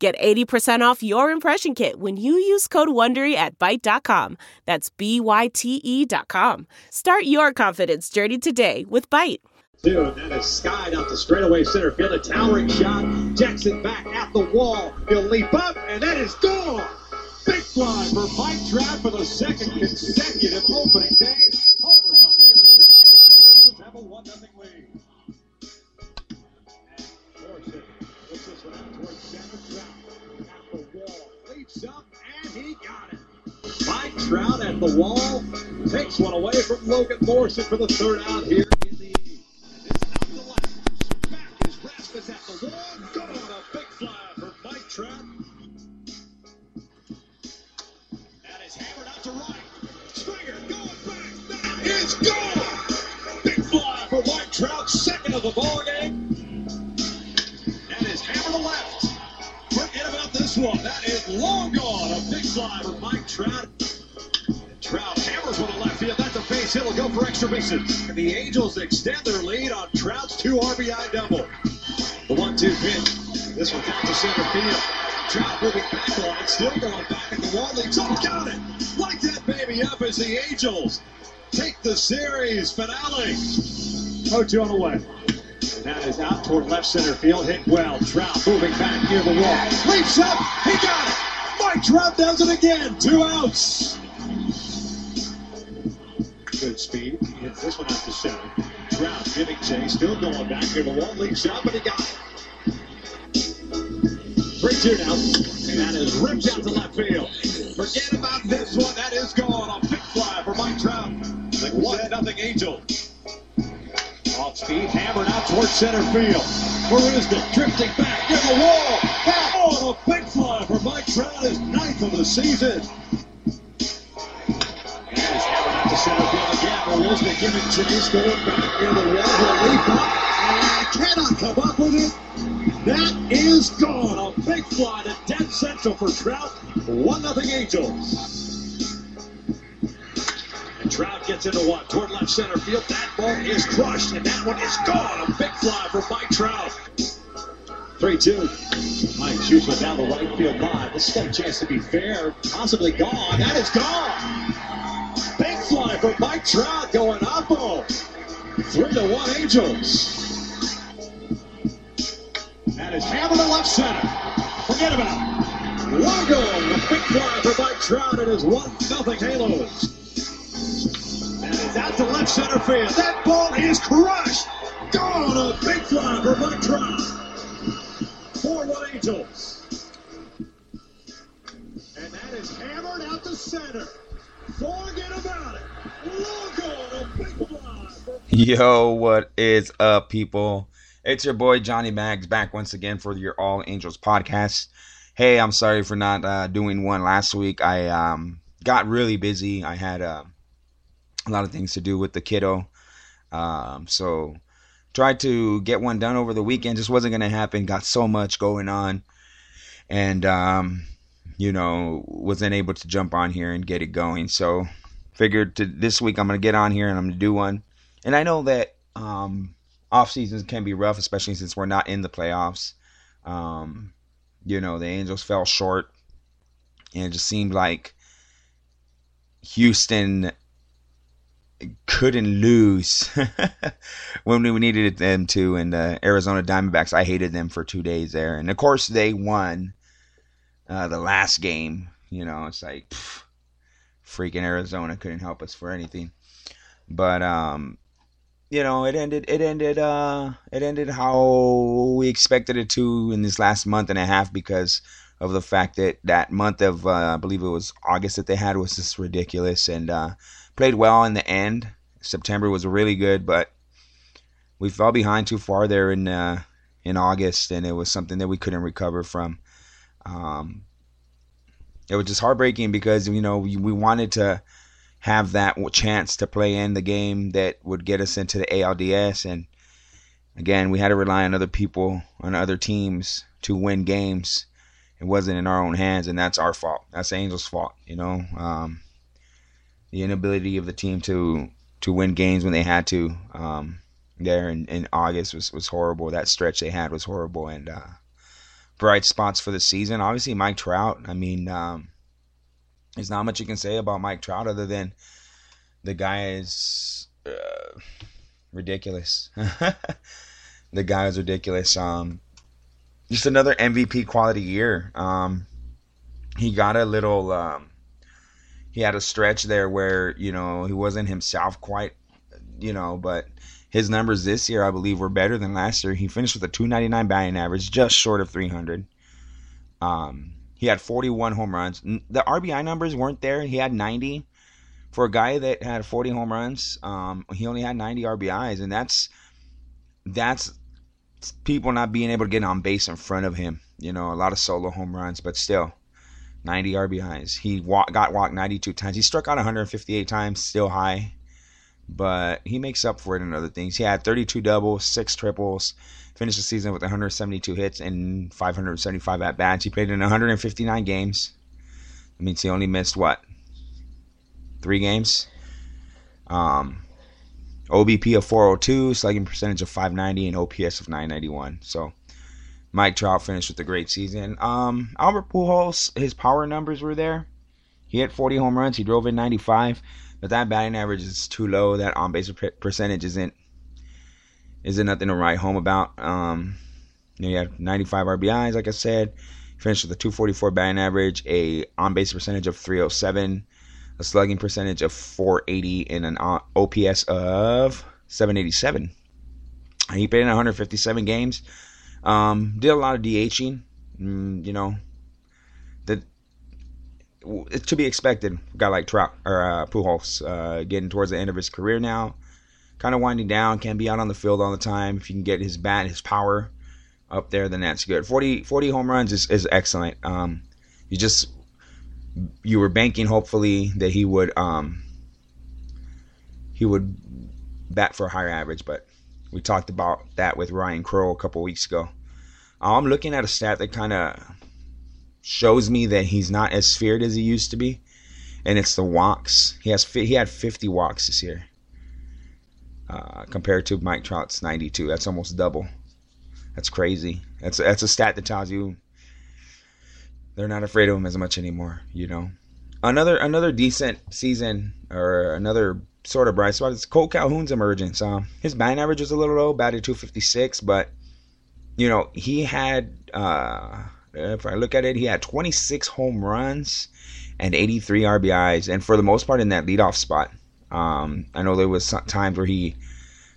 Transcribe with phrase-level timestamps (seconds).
[0.00, 4.38] Get 80% off your impression kit when you use code WONDERY at Byte.com.
[4.64, 6.66] That's B-Y-T-E dot com.
[6.88, 9.40] Start your confidence journey today with Byte.
[9.82, 13.04] Dude, that is skied out the straightaway center field, a towering shot.
[13.34, 14.94] Jackson back at the wall.
[15.10, 16.88] He'll leap up, and that is gone.
[17.44, 21.50] Big fly for Mike Trout for the second consecutive opening day.
[21.82, 22.38] Homers on
[24.24, 24.49] the
[31.76, 33.18] and he got it.
[33.86, 35.42] Mike Trout at the wall.
[35.88, 38.64] Takes one away from Logan Morrison for the third out here
[39.00, 39.14] the.
[39.86, 41.30] It's out to left.
[41.30, 42.84] Back is Rasmus at the wall.
[43.14, 43.30] Gone.
[43.30, 45.24] On a big fly for Mike Trout.
[48.42, 49.56] That is hammered out to right.
[50.12, 51.32] Springer going back.
[51.48, 53.42] That is gone.
[53.44, 56.39] Big fly for Mike Trout, second of the ball game.
[60.40, 60.78] This one.
[60.82, 62.12] That is long gone.
[62.12, 63.68] A big for Mike Trout.
[64.80, 66.16] Trout hammers one to left field.
[66.16, 66.82] That's a base hit.
[66.82, 68.08] Will go for extra bases.
[68.08, 71.46] And the Angels extend their lead on Trout's two RBI double.
[72.28, 73.54] The one-two pitch.
[73.54, 74.82] This one down to center field.
[75.28, 77.70] Trout moving back it, still going back at the wall.
[77.74, 78.58] Leads up, got it.
[78.98, 81.02] Light that baby up as the Angels
[81.50, 83.34] take the series finale.
[83.34, 85.29] 0-2 on the way.
[85.76, 87.46] And that is out toward left center field.
[87.46, 87.98] Hit well.
[88.00, 89.94] Trout moving back near the wall.
[89.94, 90.38] Leaps up.
[90.64, 91.14] He got it.
[91.60, 92.98] Mike Trout does it again.
[92.98, 93.98] Two outs.
[96.60, 97.18] Good speed.
[97.40, 98.38] Hits this one out to center.
[98.90, 99.94] Trout giving chase.
[99.94, 101.14] Still going back near the wall.
[101.14, 102.16] Leaps up and he got it.
[104.60, 105.12] 3-2 now.
[105.70, 107.30] And that is ripped out to left field.
[107.76, 108.94] Forget about this one.
[108.96, 109.82] That is gone.
[109.82, 111.10] A big fly for Mike Trout.
[111.52, 112.82] The 1 nothing Angel.
[114.40, 116.42] Off speed, hammered out towards center field.
[116.88, 118.98] Marisnick drifting back near the wall.
[119.26, 122.80] Back on a big fly for Mike Trout, his ninth of the season.
[122.80, 122.88] And
[125.12, 126.80] he's hammered out to center field again.
[126.88, 129.28] Marisnick giving chase, going back near the wall.
[129.68, 130.08] He'll up
[130.48, 132.14] and cannot come up with it.
[132.86, 134.32] That is gone.
[134.32, 136.48] A big fly to dead central for Trout.
[136.86, 138.49] 1 0 Angels.
[140.80, 142.84] And Trout gets into one toward left center field.
[142.88, 145.30] That ball is crushed, and that one is gone.
[145.30, 146.72] A big fly for Mike Trout.
[147.98, 148.48] 3 2.
[149.18, 150.90] Mike shoots down the right field line.
[150.94, 152.34] This got a chance to be fair.
[152.50, 153.38] Possibly gone.
[153.38, 154.54] That is gone.
[155.38, 157.46] Big fly for Mike Trout going up.
[157.46, 160.80] 3 to 1 Angels.
[162.68, 164.00] That is hammered to left center.
[164.66, 165.98] Forget about it.
[165.98, 169.99] Longo, a big fly for Mike Trout and his 1 0 Halos.
[171.70, 172.88] It's out to left center field.
[172.88, 174.48] That ball is crushed.
[174.90, 177.00] Gone, on a big fly for Mike Trout.
[178.42, 179.86] 4 1 Angels.
[181.96, 183.86] And that is hammered out to center.
[184.58, 185.62] Forget about it.
[188.30, 190.66] Yo, what is up, people?
[191.04, 194.66] It's your boy Johnny Mags back once again for your All Angels podcast.
[195.14, 197.60] Hey, I'm sorry for not uh, doing one last week.
[197.60, 199.62] I um, got really busy.
[199.62, 200.24] I had uh,
[201.26, 202.68] a lot of things to do with the kiddo,
[203.32, 204.36] um, so
[204.92, 206.76] tried to get one done over the weekend.
[206.76, 207.66] Just wasn't gonna happen.
[207.66, 209.02] Got so much going on,
[209.88, 210.82] and um,
[211.36, 214.28] you know, wasn't able to jump on here and get it going.
[214.28, 214.66] So
[215.14, 217.62] figured to this week I'm gonna get on here and I'm gonna do one.
[218.04, 219.54] And I know that um,
[219.92, 222.74] off seasons can be rough, especially since we're not in the playoffs.
[223.24, 223.92] Um,
[224.44, 225.90] you know, the Angels fell short,
[226.94, 227.94] and it just seemed like
[229.42, 230.32] Houston
[231.86, 233.10] couldn't lose
[234.24, 235.56] when we needed them to.
[235.56, 239.12] And the Arizona Diamondbacks, I hated them for two days there, and of course they
[239.12, 239.74] won
[240.68, 241.88] uh, the last game.
[242.08, 243.22] You know, it's like pff,
[244.04, 246.12] freaking Arizona couldn't help us for anything.
[246.88, 247.78] But um,
[248.50, 249.26] you know, it ended.
[249.28, 249.78] It ended.
[249.78, 254.32] Uh, it ended how we expected it to in this last month and a half
[254.32, 254.82] because
[255.20, 258.36] of the fact that that month of uh, I believe it was August that they
[258.36, 260.10] had was just ridiculous and uh,
[260.60, 261.66] played well in the end.
[262.02, 263.50] September was really good, but
[264.58, 266.42] we fell behind too far there in uh,
[266.84, 269.38] in August, and it was something that we couldn't recover from.
[270.04, 270.66] Um,
[271.88, 274.42] it was just heartbreaking because you know we, we wanted to
[274.98, 279.24] have that chance to play in the game that would get us into the ALDS
[279.24, 279.46] and
[280.36, 284.44] again we had to rely on other people on other teams to win games
[285.00, 288.22] it wasn't in our own hands and that's our fault that's Angels fault you know
[288.36, 288.80] um,
[289.90, 291.50] the inability of the team to
[291.80, 293.78] to win games when they had to um,
[294.18, 297.86] there in, in August was, was horrible that stretch they had was horrible and uh,
[298.78, 301.88] bright spots for the season obviously Mike Trout I mean um,
[302.94, 304.92] there's not much you can say about Mike Trout other than
[305.84, 307.78] the guy is uh,
[308.52, 309.30] ridiculous.
[310.72, 311.76] the guy is ridiculous.
[311.76, 312.20] Um,
[313.10, 314.92] just another MVP quality year.
[314.94, 315.46] Um,
[316.36, 317.32] he got a little.
[318.72, 321.92] He had a stretch there where you know he wasn't himself quite,
[322.58, 323.26] you know, but
[323.68, 325.94] his numbers this year I believe were better than last year.
[325.94, 328.86] He finished with a 299 batting average, just short of 300.
[329.80, 331.80] Um, he had 41 home runs.
[331.80, 333.42] The RBI numbers weren't there.
[333.42, 334.26] He had 90.
[334.92, 338.72] For a guy that had 40 home runs, um, he only had 90 RBIs, and
[338.72, 339.08] that's
[340.04, 340.52] that's
[341.44, 343.60] people not being able to get on base in front of him.
[343.78, 345.72] You know, a lot of solo home runs, but still,
[346.44, 347.38] 90 RBIs.
[347.38, 348.96] He got walked 92 times.
[348.96, 351.14] He struck out 158 times, still high,
[351.88, 353.76] but he makes up for it in other things.
[353.76, 355.74] He had 32 doubles, six triples,
[356.20, 359.64] Finished the season with 172 hits and 575 at bats.
[359.64, 361.32] He played in 159 games.
[362.18, 363.24] That means he only missed what?
[364.60, 365.28] Three games.
[366.26, 366.82] Um,
[367.70, 371.60] OBP of 402, slugging percentage of 590, and OPS of 991.
[371.62, 371.94] So
[372.72, 374.36] Mike Trout finished with a great season.
[374.38, 377.26] Um, Albert Pujols, his power numbers were there.
[377.88, 378.76] He hit 40 home runs.
[378.76, 379.82] He drove in 95,
[380.20, 381.76] but that batting average is too low.
[381.76, 382.30] That on base
[382.60, 383.34] percentage isn't
[384.62, 385.98] isn't nothing to write home about.
[385.98, 386.56] Um,
[387.18, 389.14] you, have 95 RBIs, like I said.
[389.58, 393.44] Finished with a 244 batting average, a on base percentage of 307,
[393.98, 398.90] a slugging percentage of 480, and an OPS of 787.
[399.92, 401.42] He played in 157 games.
[402.02, 403.62] Um, did a lot of DHing.
[404.00, 404.76] Mm, you know,
[405.86, 406.02] that
[407.50, 408.38] it's to be expected.
[408.56, 412.14] Guy like Trout or uh, Pujols uh, getting towards the end of his career now
[412.80, 414.96] kind of winding down, can't be out on the field all the time.
[414.96, 416.50] If you can get his bat, his power
[417.10, 418.06] up there, then that's good.
[418.06, 419.96] 40, 40 home runs is, is excellent.
[420.02, 420.42] Um,
[420.88, 421.28] you just
[422.42, 424.82] you were banking hopefully that he would um,
[426.52, 426.96] he would
[427.72, 428.86] bat for a higher average, but
[429.32, 431.88] we talked about that with Ryan Crow a couple weeks ago.
[432.60, 434.20] I'm looking at a stat that kind of
[435.22, 437.80] shows me that he's not as feared as he used to be,
[438.44, 439.58] and it's the walks.
[439.62, 441.44] He has he had 50 walks this year.
[442.90, 444.88] Uh, compared to Mike Trout's 92.
[444.88, 445.68] That's almost double.
[446.56, 447.22] That's crazy.
[447.40, 448.78] That's that's a stat that tells you
[450.34, 451.82] they're not afraid of him as much anymore.
[451.92, 452.30] You know,
[452.82, 458.00] another another decent season or another sort of bright spot is Cole Calhoun's emergence.
[458.00, 460.90] Um, his batting average was a little low, batted 256, but
[461.76, 462.96] you know he had.
[463.12, 466.88] Uh, if I look at it, he had 26 home runs
[467.38, 470.30] and 83 RBIs, and for the most part in that leadoff spot.
[470.70, 472.76] Um, I know there was times where he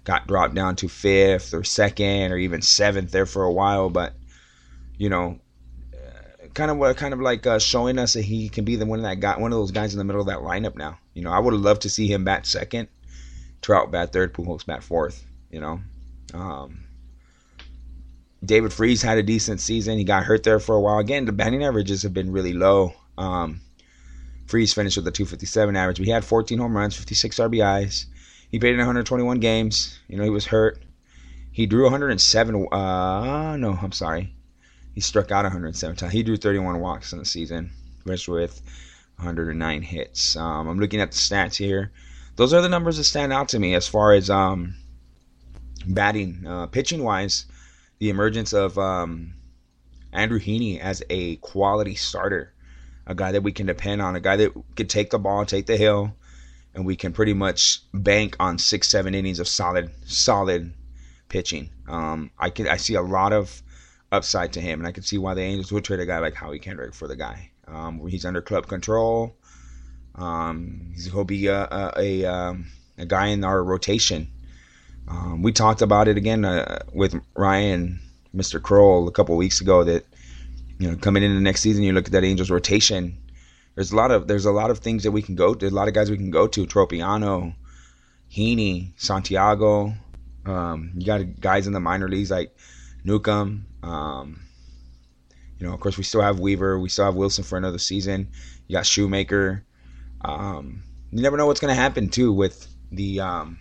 [0.04, 4.14] got dropped down to fifth or second or even seventh there for a while, but
[4.98, 5.40] you know,
[6.54, 9.20] kind of kind of like uh, showing us that he can be the one that
[9.20, 10.98] got one of those guys in the middle of that lineup now.
[11.14, 12.88] You know, I would have loved to see him bat second,
[13.62, 15.26] Trout bat third, Pujols bat fourth.
[15.50, 15.82] You know,
[16.34, 16.84] um,
[18.44, 19.98] David Freese had a decent season.
[19.98, 21.00] He got hurt there for a while.
[21.00, 22.94] Again, the batting averages have been really low.
[23.18, 23.62] Um,
[24.48, 28.06] Freese finished with a 257 average, but he had 14 home runs, 56 RBIs.
[28.50, 30.00] He played in 121 games.
[30.08, 30.84] You know, he was hurt.
[31.52, 32.68] He drew 107.
[32.72, 34.34] Uh, no, I'm sorry.
[34.94, 36.14] He struck out 107 times.
[36.14, 37.72] He drew 31 walks in the season,
[38.04, 38.62] finished with
[39.18, 40.36] 109 hits.
[40.36, 41.92] Um, I'm looking at the stats here.
[42.36, 44.76] Those are the numbers that stand out to me as far as um,
[45.86, 47.46] batting, uh, pitching wise.
[48.00, 49.36] The emergence of um,
[50.12, 52.54] Andrew Heaney as a quality starter
[53.06, 55.66] a guy that we can depend on, a guy that could take the ball, take
[55.66, 56.16] the hill,
[56.74, 60.74] and we can pretty much bank on six, seven innings of solid, solid
[61.30, 61.70] pitching.
[61.88, 63.62] Um, I could, I see a lot of
[64.14, 66.36] upside to him, and I can see why the Angels would trade a guy like
[66.36, 67.50] Howie Kendrick for the guy.
[67.68, 69.36] Um, he's under club control.
[70.16, 72.68] Um, he'll be a a, a, um,
[72.98, 74.30] a, guy in our rotation.
[75.08, 78.00] Um, we talked about it again uh, with Ryan,
[78.36, 78.62] Mr.
[78.62, 80.06] Kroll, a couple weeks ago that
[80.78, 83.18] you know, coming into next season, you look at that Angels rotation.
[83.76, 85.56] There's a lot of there's a lot of things that we can go.
[85.56, 86.68] There's a lot of guys we can go to.
[86.68, 87.56] Tropeano,
[88.32, 89.94] Heaney, Santiago.
[90.46, 92.56] Um, you got guys in the minor leagues like
[93.04, 93.66] Newcomb.
[93.84, 94.40] Um,
[95.60, 96.80] you know, of course, we still have Weaver.
[96.80, 98.30] We still have Wilson for another season.
[98.68, 99.64] You got Shoemaker.
[100.22, 103.60] Um, you never know what's going to happen too with the um,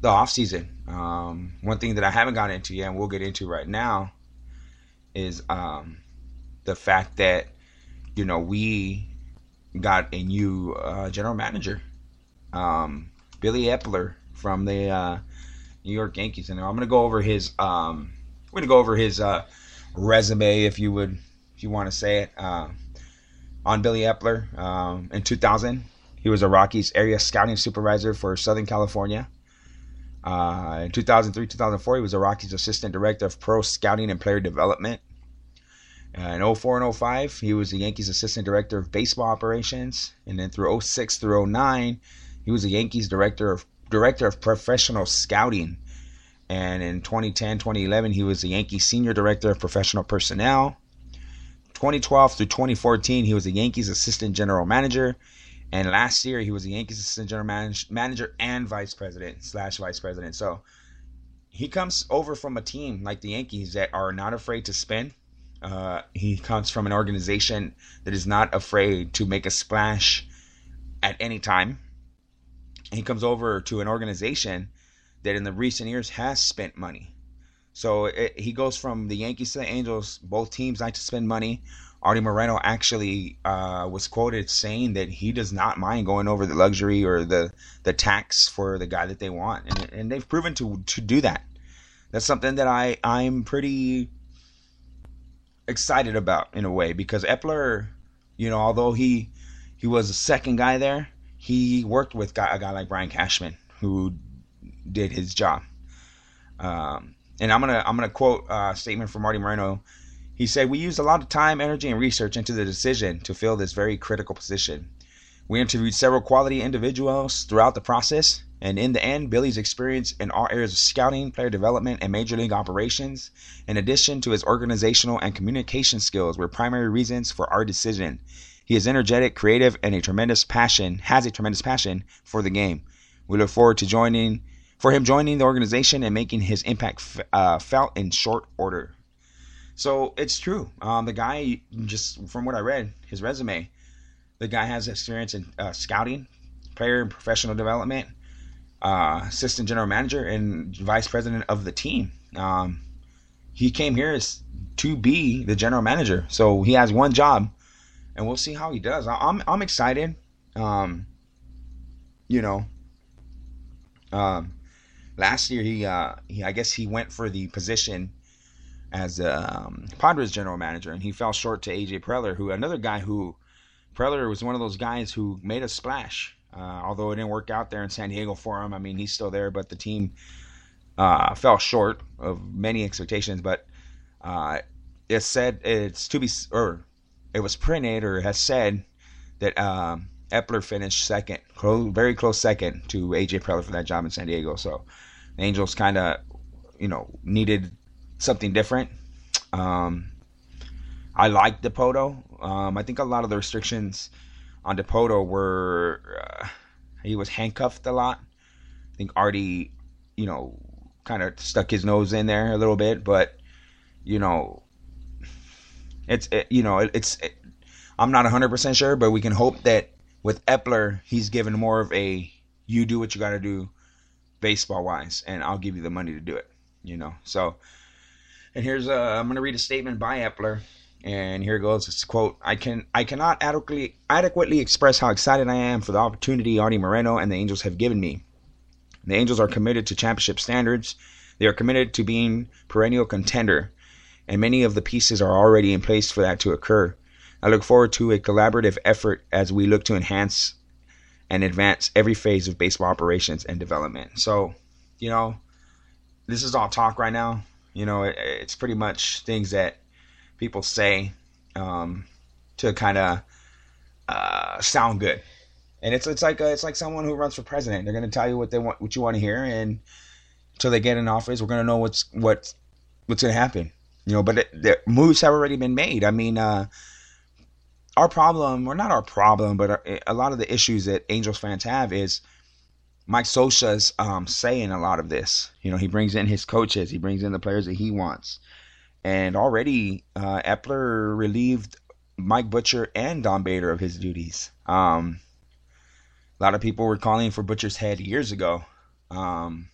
[0.00, 0.68] the off season.
[0.86, 4.12] Um, one thing that I haven't gotten into yet, and we'll get into right now,
[5.14, 5.98] is um,
[6.64, 7.46] the fact that
[8.14, 9.08] you know we
[9.80, 11.80] got a new uh, general manager,
[12.52, 15.18] um, Billy Eppler from the uh,
[15.84, 18.12] New York Yankees, and I'm gonna go over his um,
[18.56, 19.44] we're gonna go over his uh,
[19.94, 21.18] resume, if you would,
[21.54, 22.68] if you want to say it, uh,
[23.66, 24.56] on Billy Eppler.
[24.58, 25.84] Um, in 2000,
[26.22, 29.28] he was a Rockies area scouting supervisor for Southern California.
[30.24, 34.40] Uh, in 2003 2004, he was a Rockies assistant director of pro scouting and player
[34.40, 35.02] development.
[36.18, 40.14] Uh, in 04 and 05, he was the Yankees assistant director of baseball operations.
[40.26, 42.00] And then through 06 through 09,
[42.46, 45.76] he was the Yankees director of director of professional scouting.
[46.48, 50.76] And in 2010 2011, he was the Yankees senior director of professional personnel.
[51.74, 55.16] 2012 through 2014, he was the Yankees assistant general manager.
[55.72, 59.78] And last year, he was the Yankees assistant general manage- manager and vice president slash
[59.78, 60.36] vice president.
[60.36, 60.62] So
[61.48, 65.12] he comes over from a team like the Yankees that are not afraid to spend.
[65.60, 67.74] Uh, he comes from an organization
[68.04, 70.26] that is not afraid to make a splash
[71.02, 71.78] at any time.
[72.92, 74.68] He comes over to an organization
[75.26, 77.12] that in the recent years has spent money.
[77.72, 80.18] So it, he goes from the Yankees to the Angels.
[80.18, 81.62] Both teams like to spend money.
[82.02, 86.54] Arte Moreno actually uh, was quoted saying that he does not mind going over the
[86.54, 87.50] luxury or the
[87.82, 91.20] the tax for the guy that they want, and, and they've proven to to do
[91.20, 91.42] that.
[92.12, 94.10] That's something that I I'm pretty
[95.66, 97.88] excited about in a way because Eppler,
[98.36, 99.32] you know, although he
[99.76, 103.56] he was the second guy there, he worked with guy, a guy like Brian Cashman
[103.80, 104.14] who
[104.92, 105.62] did his job.
[106.58, 109.82] Um, and I'm gonna I'm gonna quote a statement from Marty Moreno
[110.36, 113.32] he said, We used a lot of time, energy, and research into the decision to
[113.32, 114.90] fill this very critical position.
[115.48, 120.30] We interviewed several quality individuals throughout the process, and in the end, Billy's experience in
[120.30, 123.30] all areas of scouting, player development, and major league operations,
[123.66, 128.20] in addition to his organizational and communication skills, were primary reasons for our decision.
[128.62, 132.82] He is energetic, creative, and a tremendous passion, has a tremendous passion for the game.
[133.26, 134.42] We look forward to joining,
[134.78, 138.92] for him joining the organization and making his impact uh, felt in short order.
[139.74, 140.70] So it's true.
[140.80, 143.68] Um, the guy, just from what I read, his resume,
[144.38, 146.26] the guy has experience in uh, scouting,
[146.74, 148.08] player and professional development,
[148.82, 152.12] uh, assistant general manager, and vice president of the team.
[152.34, 152.80] Um,
[153.52, 154.42] he came here as
[154.78, 157.50] to be the general manager, so he has one job,
[158.14, 159.06] and we'll see how he does.
[159.06, 160.14] I'm I'm excited.
[160.54, 161.06] Um,
[162.28, 162.66] you know,
[164.12, 164.55] um,
[165.16, 168.10] last year he, uh, he I guess he went for the position
[168.92, 173.00] as um, Padres general manager, and he fell short to AJ Preller, who another guy
[173.00, 173.34] who
[173.94, 176.36] Preller was one of those guys who made a splash.
[176.54, 179.12] Uh, although it didn't work out there in San Diego for him, I mean he's
[179.12, 180.12] still there, but the team
[180.96, 183.40] uh, fell short of many expectations.
[183.40, 183.66] But
[184.22, 184.60] uh,
[185.08, 186.84] it said it's to be or
[187.34, 188.84] it was printed or has said
[189.40, 194.04] that um, Eppler finished second, close, very close second to AJ Preller for that job
[194.04, 194.56] in San Diego.
[194.56, 194.84] So
[195.36, 196.18] the Angels kind of
[196.78, 197.70] you know needed
[198.18, 198.90] something different.
[199.52, 200.06] Um,
[201.14, 202.42] I like Dipoto.
[202.42, 204.10] Um, I think a lot of the restrictions
[204.64, 206.48] on Dipoto were uh,
[207.02, 208.20] he was handcuffed a lot.
[208.92, 209.70] I think Arte,
[210.16, 210.58] you know,
[211.04, 213.36] kind of stuck his nose in there a little bit, but
[214.04, 214.64] you know,
[216.08, 217.34] it's it, you know it, it's it,
[217.98, 219.90] I'm not 100% sure, but we can hope that
[220.26, 222.28] with Eppler, he's given more of a
[222.66, 223.70] you do what you got to do
[224.40, 226.50] baseball wise, and I'll give you the money to do it.
[226.82, 227.54] You know, so
[228.52, 230.62] and here's a, I'm going to read a statement by Eppler,
[231.04, 231.86] And here goes.
[231.86, 235.98] It's quote, I can I cannot adequately adequately express how excited I am for the
[235.98, 238.24] opportunity Arte Moreno and the Angels have given me.
[239.04, 240.96] The Angels are committed to championship standards.
[241.38, 243.70] They are committed to being perennial contender,
[244.26, 246.96] and many of the pieces are already in place for that to occur.
[247.46, 250.54] I look forward to a collaborative effort as we look to enhance
[251.30, 254.18] and advance every phase of baseball operations and development.
[254.18, 254.56] So,
[254.98, 255.36] you know,
[256.26, 257.44] this is all talk right now.
[257.72, 259.76] You know, it, it's pretty much things that
[260.38, 261.12] people say
[261.54, 262.06] um,
[262.56, 263.22] to kind of
[264.08, 265.22] uh, sound good.
[265.82, 267.84] And it's it's like a, it's like someone who runs for president.
[267.84, 269.78] They're going to tell you what they want, what you want to hear, and
[270.54, 272.52] until they get in office, we're going to know what's what
[273.06, 273.70] what's going to happen.
[274.04, 276.02] You know, but it, the moves have already been made.
[276.02, 276.66] I mean, uh,
[277.96, 281.38] our problem, or not our problem, but our, a lot of the issues that Angels
[281.38, 282.20] fans have is
[283.06, 285.50] Mike Scioscia's um, saying a lot of this.
[285.62, 288.40] You know, he brings in his coaches, he brings in the players that he wants,
[289.04, 291.76] And already, uh, Eppler relieved
[292.16, 294.50] Mike Butcher and Don Baylor of his duties.
[294.66, 295.20] Um,
[296.38, 298.64] a lot of people were calling for Butcher's head years ago.
[299.10, 299.68] Um,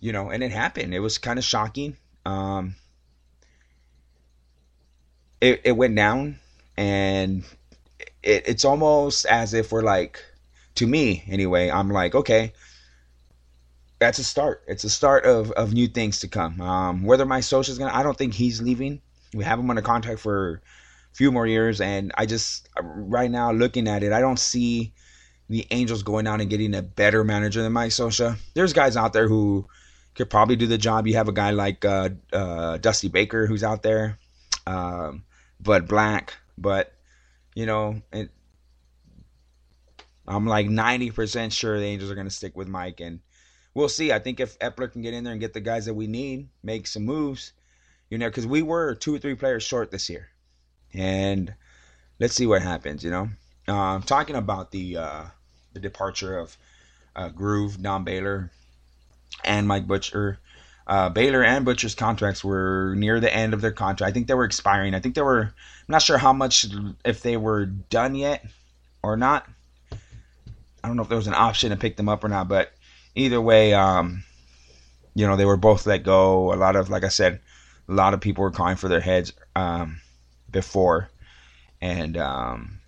[0.00, 0.94] you know, and it happened.
[0.94, 1.96] It was kind of shocking.
[2.24, 2.76] Um,
[5.40, 6.38] it, it went down,
[6.78, 7.42] and
[8.22, 10.24] it, it's almost as if we're like,
[10.76, 12.52] to me anyway, I'm like, okay,
[13.98, 14.62] that's a start.
[14.68, 16.60] It's a start of, of new things to come.
[16.60, 19.02] Um, whether Mike Scioscia's gonna, I don't think he's leaving.
[19.34, 20.62] We have him under contract for
[21.12, 24.92] a few more years, and I just right now looking at it, I don't see
[25.48, 28.36] the Angels going out and getting a better manager than Mike Scioscia.
[28.54, 29.66] There's guys out there who
[30.14, 31.08] could probably do the job.
[31.08, 34.18] You have a guy like uh, uh, Dusty Baker who's out there,
[34.64, 35.24] um,
[35.60, 36.92] Bud Black, but
[37.54, 38.30] you know, it,
[40.26, 43.20] I'm like 90% sure the Angels are going to stick with Mike, and
[43.74, 44.12] we'll see.
[44.12, 46.48] I think if Eppler can get in there and get the guys that we need,
[46.62, 47.52] make some moves,
[48.10, 50.28] you know, because we were two or three players short this year,
[50.92, 51.54] and
[52.20, 53.02] let's see what happens.
[53.02, 53.28] You know,
[53.66, 55.24] uh, talking about the uh,
[55.72, 56.56] the departure of
[57.16, 58.50] uh, Groove, Don Baylor,
[59.44, 60.38] and Mike Butcher.
[60.88, 64.10] Uh, Baylor and Butcher's contracts were near the end of their contract.
[64.10, 64.94] I think they were expiring.
[64.94, 65.42] I think they were.
[65.42, 65.52] I'm
[65.92, 66.66] not sure how much
[67.04, 68.46] if they were done yet
[69.02, 69.46] or not.
[70.82, 72.72] I don't know if there was an option to pick them up or not, but
[73.14, 74.24] either way, um,
[75.14, 76.54] you know, they were both let go.
[76.54, 77.40] A lot of, like I said,
[77.88, 80.00] a lot of people were calling for their heads um,
[80.50, 81.10] before,
[81.82, 82.78] and um,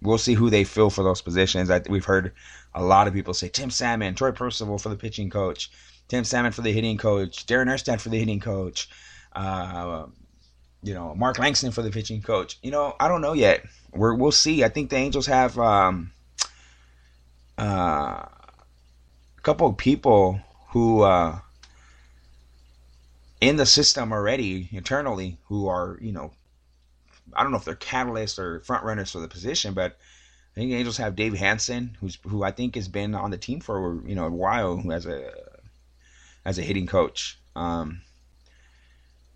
[0.00, 1.68] we'll see who they fill for those positions.
[1.68, 2.32] I, we've heard
[2.74, 5.70] a lot of people say Tim Salmon, Troy Percival for the pitching coach,
[6.10, 8.88] Tim Salmon for the hitting coach, Darren Erstad for the hitting coach,
[9.32, 10.06] uh,
[10.82, 12.58] you know, Mark Langston for the pitching coach.
[12.62, 13.64] You know, I don't know yet.
[13.92, 14.64] We're, we'll see.
[14.64, 16.10] I think the Angels have um,
[17.56, 20.40] uh, a couple of people
[20.70, 21.38] who uh,
[23.40, 26.32] in the system already internally who are you know
[27.34, 29.96] I don't know if they're catalysts or front runners for the position, but
[30.56, 33.38] I think the Angels have Dave Hansen, who's who I think has been on the
[33.38, 35.32] team for you know a while, who has a
[36.44, 37.38] as a hitting coach.
[37.54, 38.02] Um,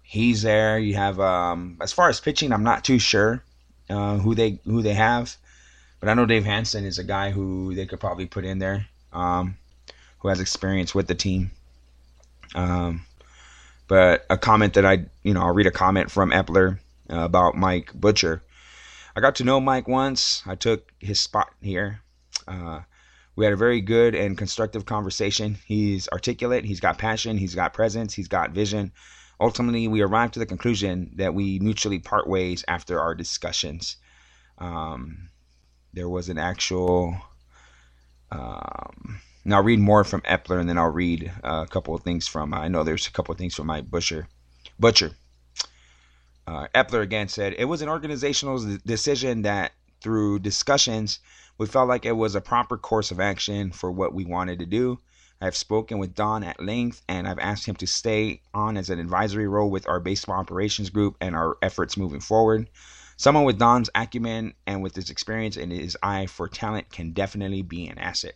[0.03, 0.79] he's there.
[0.79, 3.43] You have um, as far as pitching, I'm not too sure
[3.91, 5.37] uh, who they who they have,
[6.01, 8.87] but I know Dave Hansen is a guy who they could probably put in there,
[9.13, 9.57] um,
[10.21, 11.51] who has experience with the team.
[12.55, 13.05] Um,
[13.89, 16.79] but a comment that I, you know, I'll read a comment from Eppler
[17.11, 18.43] uh, about Mike Butcher.
[19.17, 20.43] I got to know Mike once.
[20.47, 22.01] I took his spot here.
[22.49, 22.81] Uh,
[23.37, 25.59] we had a very good and constructive conversation.
[25.67, 28.93] He's articulate, he's got passion, he's got presence, he's got vision.
[29.41, 33.97] Ultimately, we arrived to the conclusion that we mutually part ways after our discussions.
[34.59, 35.31] Um,
[35.93, 37.17] there was an actual.
[38.31, 42.03] Um, and I'll read more from Eppler, and then I'll read uh, a couple of
[42.03, 42.55] things from.
[42.55, 44.29] I know there's a couple of things from Mike Butcher.
[44.79, 45.13] Butcher.
[46.47, 51.21] Uh, Eppler again said it was an organizational decision that through discussions
[51.59, 54.67] we felt like it was a proper course of action for what we wanted to
[54.67, 54.99] do.
[55.41, 58.99] I've spoken with Don at length and I've asked him to stay on as an
[58.99, 62.69] advisory role with our baseball operations group and our efforts moving forward.
[63.17, 67.63] Someone with Don's acumen and with his experience and his eye for talent can definitely
[67.63, 68.35] be an asset.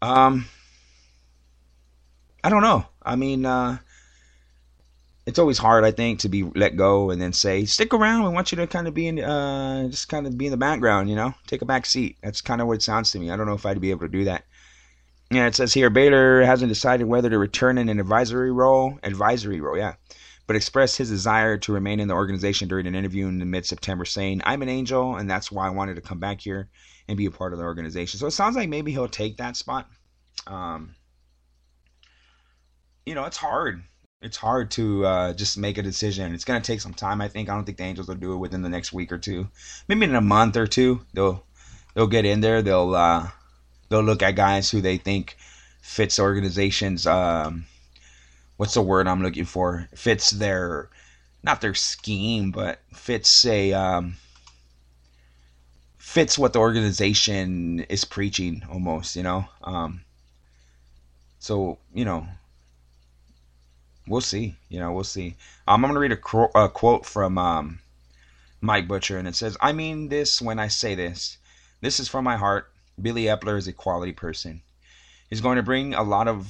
[0.00, 0.46] Um,
[2.44, 2.86] I don't know.
[3.02, 3.78] I mean, uh,
[5.24, 8.24] it's always hard, I think, to be let go and then say, "Stick around.
[8.24, 10.56] We want you to kind of be in, uh, just kind of be in the
[10.56, 13.30] background, you know, take a back seat." That's kind of what it sounds to me.
[13.30, 14.44] I don't know if I'd be able to do that.
[15.30, 19.60] Yeah, it says here Baylor hasn't decided whether to return in an advisory role, advisory
[19.60, 19.94] role, yeah,
[20.46, 24.42] but expressed his desire to remain in the organization during an interview in mid-September, saying,
[24.44, 26.68] "I'm an angel, and that's why I wanted to come back here
[27.08, 29.56] and be a part of the organization." So it sounds like maybe he'll take that
[29.56, 29.88] spot.
[30.48, 30.96] Um,
[33.06, 33.84] you know, it's hard
[34.22, 36.32] it's hard to uh, just make a decision.
[36.32, 37.20] It's gonna take some time.
[37.20, 37.48] I think.
[37.48, 39.48] I don't think the Angels will do it within the next week or two.
[39.88, 41.44] Maybe in a month or two, they'll
[41.94, 42.62] they'll get in there.
[42.62, 43.28] They'll uh,
[43.88, 45.36] they'll look at guys who they think
[45.80, 47.06] fits organizations.
[47.06, 47.66] Um,
[48.56, 49.88] what's the word I'm looking for?
[49.94, 50.88] Fits their
[51.42, 54.16] not their scheme, but fits a um,
[55.98, 59.16] fits what the organization is preaching almost.
[59.16, 59.46] You know.
[59.64, 60.02] Um,
[61.40, 62.28] so you know
[64.06, 64.56] we'll see.
[64.68, 65.36] You know, we'll see.
[65.66, 67.80] Um, I'm going to read a, a quote from um,
[68.60, 71.38] Mike Butcher, and it says, I mean this when I say this.
[71.80, 72.70] This is from my heart.
[73.00, 74.62] Billy Eppler is a quality person.
[75.28, 76.46] He's going to bring a lot of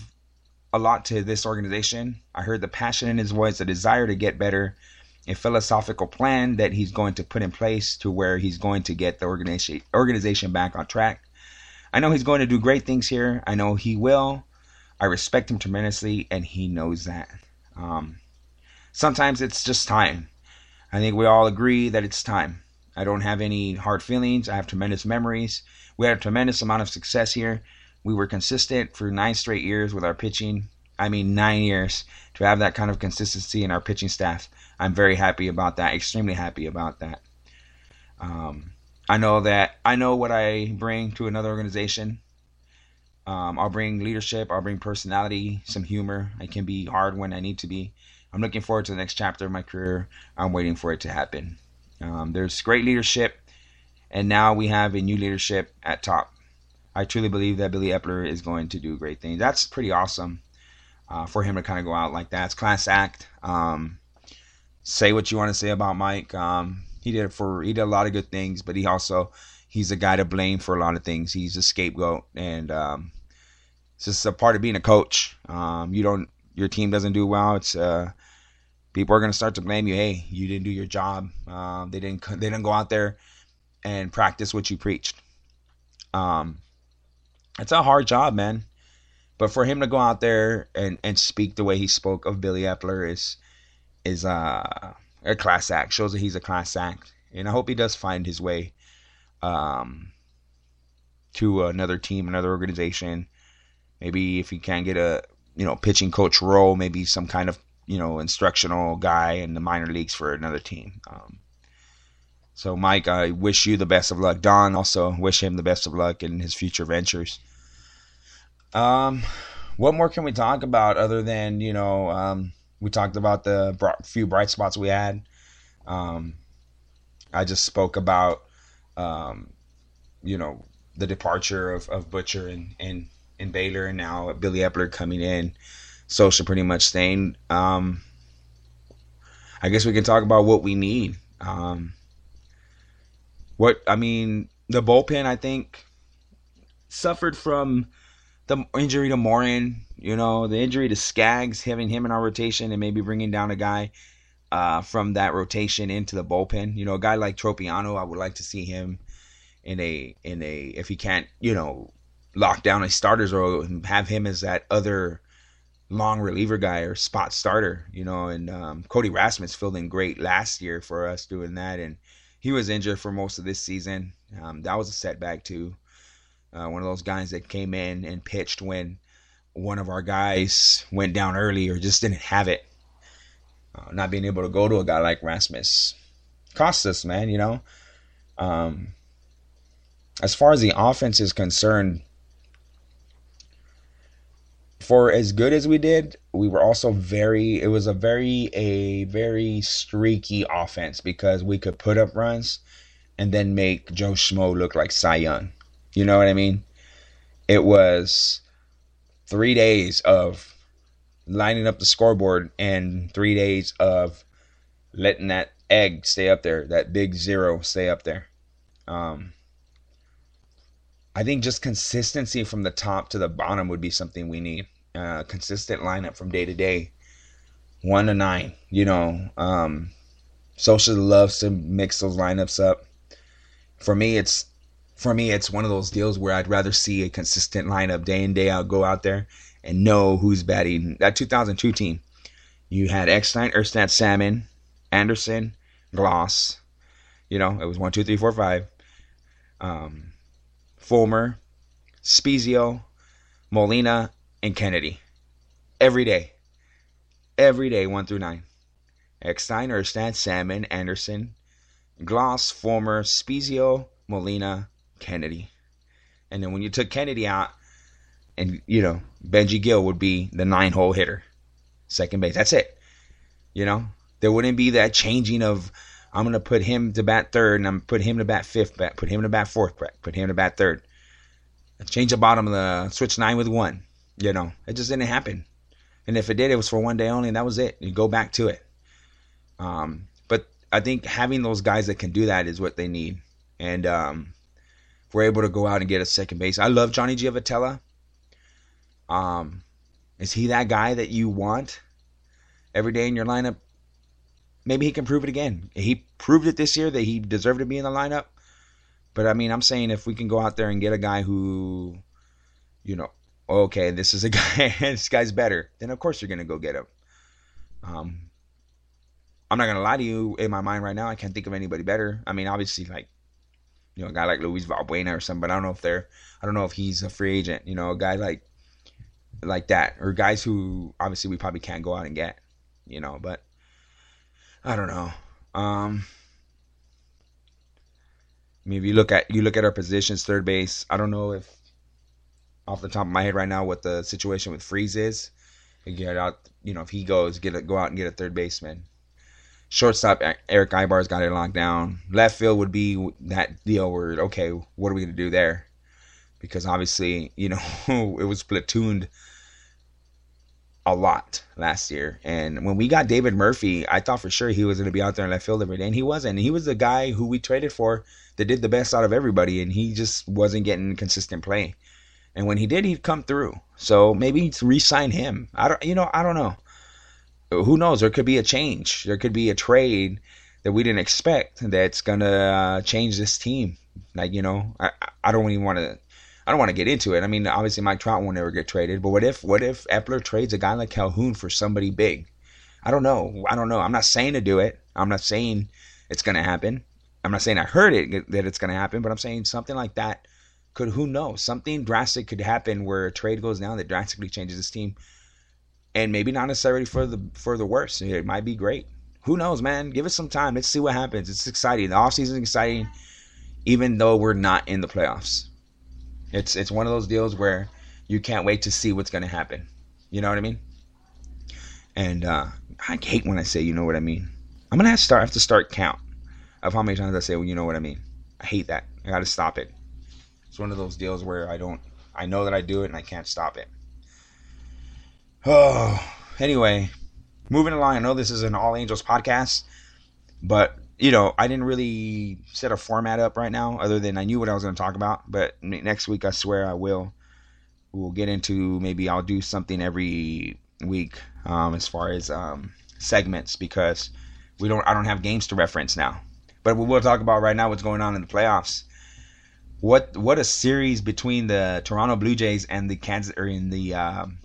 [0.73, 2.21] a lot to this organization.
[2.35, 4.75] I heard the passion in his voice, a desire to get better,
[5.29, 8.95] a philosophical plan that he's going to put in place to where he's going to
[8.95, 11.23] get the organization organization back on track.
[11.93, 13.43] I know he's going to do great things here.
[13.47, 14.45] I know he will.
[14.99, 17.29] I respect him tremendously, and he knows that.
[17.77, 18.19] Um,
[18.93, 20.29] sometimes it's just time.
[20.93, 22.63] I think we all agree that it's time.
[22.95, 24.49] I don't have any hard feelings.
[24.49, 25.63] I have tremendous memories.
[25.97, 27.63] We had a tremendous amount of success here.
[28.05, 30.69] We were consistent for nine straight years with our pitching.
[30.99, 32.05] I mean, nine years
[32.35, 34.49] to have that kind of consistency in our pitching staff.
[34.79, 35.95] I'm very happy about that.
[35.95, 37.23] Extremely happy about that.
[38.21, 38.73] Um,
[39.09, 42.21] I know that I know what I bring to another organization.
[43.27, 44.51] Um, I'll bring leadership.
[44.51, 46.33] I'll bring personality, some humor.
[46.41, 47.93] I can be hard when I need to be.
[48.33, 50.09] I'm looking forward to the next chapter of my career.
[50.37, 51.59] I'm waiting for it to happen.
[52.01, 53.37] Um, there's great leadership,
[54.11, 56.35] and now we have a new leadership at top.
[56.95, 59.39] I truly believe that Billy Eppler is going to do great things.
[59.39, 60.43] That's pretty awesome
[61.09, 62.47] uh, for him to kind of go out like that.
[62.47, 63.29] It's class act.
[63.43, 63.99] Um,
[64.83, 66.35] say what you want to say about Mike.
[66.35, 69.33] Um, he did for he did a lot of good things, but he also
[69.73, 71.33] he's a guy to blame for a lot of things.
[71.33, 73.11] He's a scapegoat, and um,
[73.97, 75.35] it's just a part of being a coach.
[75.49, 77.57] Um, you don't your team doesn't do well.
[77.57, 78.11] It's uh,
[78.93, 79.95] people are going to start to blame you.
[79.95, 81.31] Hey, you didn't do your job.
[81.49, 82.23] Um, they didn't.
[82.29, 83.17] They didn't go out there
[83.83, 85.17] and practice what you preached.
[86.13, 86.59] Um,
[87.59, 88.65] it's a hard job, man.
[89.39, 92.43] But for him to go out there and, and speak the way he spoke of
[92.43, 93.39] Billy Eppler is
[94.05, 94.93] is uh,
[95.25, 95.95] a class act.
[95.95, 98.75] Shows that he's a class act, and I hope he does find his way
[99.43, 100.13] um,
[101.35, 103.27] to another team, another organization.
[104.01, 105.23] Maybe if he can get a
[105.57, 109.61] you know pitching coach role, maybe some kind of you know instructional guy in the
[109.61, 111.01] minor leagues for another team.
[111.07, 111.39] Um,
[112.55, 114.41] so Mike, I wish you the best of luck.
[114.41, 117.39] Don also wish him the best of luck in his future ventures.
[118.75, 119.23] Um,
[119.77, 123.77] what more can we talk about other than you know um, we talked about the
[124.05, 125.23] few bright spots we had.
[125.87, 126.35] Um,
[127.33, 128.43] I just spoke about
[128.97, 129.53] um,
[130.23, 130.65] you know
[130.97, 135.55] the departure of, of Butcher and, and and Baylor, and now Billy Eppler coming in.
[136.09, 137.37] Scioscia pretty much staying.
[137.49, 138.03] Um,
[139.63, 141.17] I guess we can talk about what we need.
[141.41, 141.95] Um,
[143.57, 145.85] what I mean, the bullpen, I think,
[146.89, 147.87] suffered from
[148.47, 149.77] the injury to Morin.
[149.97, 153.51] You know, the injury to Skaggs, having him in our rotation, and maybe bringing down
[153.51, 153.93] a guy
[154.53, 156.77] uh, from that rotation into the bullpen.
[156.77, 158.99] You know, a guy like Tropeano, I would like to see him
[159.65, 161.91] in a in a if he can't, you know,
[162.37, 165.23] lock down a starter's role and have him as that other
[165.89, 170.19] long reliever guy or spot starter, you know, and um, Cody Rasmus filled in great
[170.19, 171.97] last year for us doing that, and
[172.39, 174.13] he was injured for most of this season.
[174.43, 175.75] Um, that was a setback too.
[176.53, 178.99] Uh, one of those guys that came in and pitched when
[179.55, 182.67] one of our guys went down early or just didn't have it.
[183.75, 185.95] Uh, not being able to go to a guy like Rasmus
[186.55, 187.29] costs us, man.
[187.29, 187.61] You know.
[188.39, 188.89] Um,
[190.23, 192.03] as far as the offense is concerned,
[194.81, 197.61] for as good as we did, we were also very.
[197.63, 202.59] It was a very a very streaky offense because we could put up runs
[203.19, 205.53] and then make Joe Schmo look like Cy Young.
[205.95, 206.65] You know what I mean?
[207.49, 208.41] It was
[209.27, 210.52] three days of
[211.27, 214.25] lining up the scoreboard and three days of
[214.93, 218.27] letting that egg stay up there, that big zero stay up there.
[218.87, 219.33] Um,
[221.15, 224.67] I think just consistency from the top to the bottom would be something we need.
[224.95, 226.91] Uh, consistent lineup from day to day,
[227.83, 228.53] one to nine.
[228.69, 229.91] You know, um,
[230.59, 232.85] Scioscia loves to mix those lineups up.
[233.79, 234.47] For me, it's
[234.97, 238.23] for me, it's one of those deals where I'd rather see a consistent lineup day
[238.23, 239.27] in day out, go out there
[239.65, 240.97] and know who's batting.
[241.01, 242.01] That 2002 team,
[242.69, 244.45] you had Eckstein, Erstad, Salmon,
[244.91, 245.55] Anderson,
[245.95, 246.59] Glaus.
[247.29, 248.67] You know, it was one, two, three, four, five.
[249.61, 250.13] Um,
[250.81, 251.37] Fullmer,
[252.03, 252.83] Spiezio,
[253.51, 254.11] Molina,
[254.43, 255.01] and Kennedy.
[255.81, 256.33] Every day.
[257.39, 258.43] Every day, one through nine.
[259.23, 261.35] Eckstein, Erstad, Salmon, Anderson,
[262.05, 265.51] Glaus, Fullmer, Spiezio, Molina, Kennedy.
[266.31, 267.51] And then when you took Kennedy out,
[268.43, 271.23] and you know, Benji Gil would be the nine hole hitter,
[271.87, 272.35] second base.
[272.35, 272.77] That's it.
[273.55, 273.87] You know,
[274.21, 275.71] there wouldn't be that changing of
[276.13, 278.77] I'm gonna put him to bat third and I'm gonna put him to bat fifth,
[278.77, 280.83] bat, put him to bat fourth, put him to bat third.
[281.87, 283.83] Change the bottom of the switch nine with one.
[284.17, 285.45] You know, it just didn't happen.
[286.07, 287.77] And if it did, it was for one day only, and that was it.
[287.81, 288.65] You go back to it.
[289.59, 293.21] Um, but I think having those guys that can do that is what they need.
[293.59, 294.33] And um,
[295.13, 296.59] we're able to go out and get a second base.
[296.59, 297.81] I love Johnny Giavotella.
[299.09, 299.63] Um,
[300.19, 301.81] is he that guy that you want
[302.75, 303.57] every day in your lineup?
[304.65, 305.71] Maybe he can prove it again.
[305.75, 308.27] He proved it this year that he deserved to be in the lineup.
[309.15, 311.23] But I mean, I'm saying if we can go out there and get a guy
[311.23, 311.99] who,
[312.85, 313.11] you know,
[313.49, 316.77] okay, this is a guy, this guy's better, then of course you're gonna go get
[316.77, 316.87] him.
[317.83, 318.31] Um,
[319.51, 320.37] I'm not gonna lie to you.
[320.37, 322.23] In my mind right now, I can't think of anybody better.
[322.27, 323.09] I mean, obviously, like
[323.95, 326.09] you know, a guy like Luis Valbuena or something, but I don't know if they're,
[326.41, 327.67] I don't know if he's a free agent.
[327.67, 328.43] You know, a guy like
[329.43, 332.39] like that, or guys who obviously we probably can't go out and get.
[332.87, 333.43] You know, but
[334.65, 335.13] I don't know.
[335.55, 336.05] Um,
[338.65, 340.87] I mean, if you look at you look at our positions, third base.
[340.89, 341.49] I don't know if
[342.67, 345.31] off the top of my head right now what the situation with Freese is.
[345.85, 348.13] You Get out, you know, if he goes, get a, go out and get a
[348.13, 348.85] third baseman.
[349.69, 351.99] Shortstop Erick Aybar's got it locked down.
[352.11, 355.67] Left field would be that deal where okay, what are we gonna do there?
[356.39, 359.09] Because obviously, you know, it was platooned
[360.85, 362.19] a lot last year.
[362.25, 365.03] And when we got David Murphy, I thought for sure he was going to be
[365.03, 366.39] out there in left field every day, and he wasn't.
[366.39, 368.05] He was the guy who we traded for
[368.37, 371.75] that did the best out of everybody, and he just wasn't getting consistent play.
[372.35, 373.55] And when he did, he'd come through.
[373.77, 375.49] So maybe re-sign him.
[375.55, 376.57] I don't, you know, I don't know.
[377.51, 378.01] Who knows?
[378.01, 379.05] There could be a change.
[379.05, 380.21] There could be a trade
[380.63, 383.77] that we didn't expect that's gonna uh, change this team.
[384.15, 384.91] Like you know, I
[385.23, 385.99] I don't even want to.
[386.47, 387.23] I don't want to get into it.
[387.23, 390.23] I mean, obviously Mike Trout won't ever get traded, but what if what if Eppler
[390.23, 392.27] trades a guy like Calhoun for somebody big?
[392.83, 393.45] I don't know.
[393.49, 393.81] I don't know.
[393.81, 394.81] I'm not saying to do it.
[394.97, 395.69] I'm not saying
[396.11, 396.85] it's gonna happen.
[397.25, 399.95] I'm not saying I heard it that it's gonna happen, but I'm saying something like
[399.95, 400.27] that
[400.75, 404.57] could who knows something drastic could happen where a trade goes down that drastically changes
[404.57, 404.95] this team
[405.95, 408.87] and maybe not necessarily for the for the worse it might be great
[409.23, 412.21] who knows man give us some time let's see what happens it's exciting the offseason
[412.21, 412.89] is exciting
[413.67, 415.49] even though we're not in the playoffs
[416.33, 417.69] it's it's one of those deals where
[418.09, 419.67] you can't wait to see what's going to happen.
[420.11, 420.59] You know what i mean?
[421.97, 422.47] And uh,
[422.89, 424.29] i hate when i say you know what i mean.
[424.71, 425.99] I'm gonna have to start have to start count
[426.63, 428.01] of how many times i say well you know what i mean.
[428.41, 428.85] I hate that.
[429.05, 429.71] I gotta stop it.
[430.49, 431.81] It's one of those deals where I don't,
[432.15, 433.69] I know that I do it and I can't stop it.
[435.47, 435.99] Oh,
[436.39, 436.91] anyway,
[437.49, 437.97] moving along.
[437.97, 439.63] I know this is an All Angels podcast,
[440.43, 444.23] but you know, I didn't really set a format up right now, other than I
[444.23, 445.29] knew what I was going to talk about.
[445.29, 447.13] But next week, I swear I will.
[447.91, 453.57] We'll get into maybe I'll do something every week um, as far as um, segments
[453.57, 454.11] because
[454.61, 454.87] we don't.
[454.87, 456.21] I don't have games to reference now.
[456.63, 458.85] But we will talk about right now what's going on in the playoffs
[459.81, 463.95] what what a series between the Toronto Blue Jays and the Kansas or in the
[463.95, 464.39] um,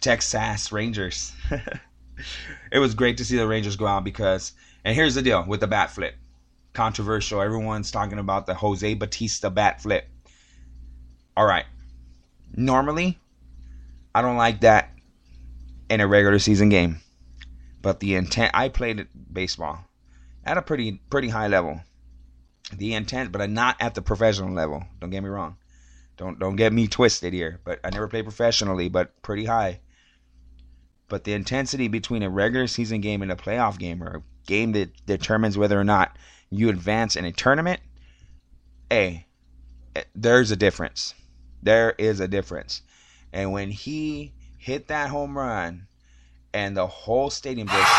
[0.00, 1.34] Texas Rangers.
[2.72, 4.52] it was great to see the Rangers go out because
[4.84, 6.14] and here's the deal with the bat flip.
[6.72, 7.40] Controversial.
[7.40, 10.06] Everyone's talking about the Jose Bautista bat flip.
[11.36, 11.66] All right.
[12.54, 13.18] Normally,
[14.14, 14.90] I don't like that
[15.90, 17.00] in a regular season game.
[17.80, 19.78] But the intent I played baseball
[20.44, 21.80] at a pretty pretty high level
[22.76, 24.84] the intent, but not at the professional level.
[25.00, 25.56] Don't get me wrong.
[26.16, 27.60] Don't don't get me twisted here.
[27.64, 29.80] But I never played professionally, but pretty high.
[31.08, 34.72] But the intensity between a regular season game and a playoff game, or a game
[34.72, 36.16] that determines whether or not
[36.50, 37.80] you advance in a tournament,
[38.90, 39.18] eh,
[40.16, 41.14] there's a difference.
[41.62, 42.82] There is a difference.
[43.32, 45.86] And when he hit that home run,
[46.52, 47.92] and the whole stadium just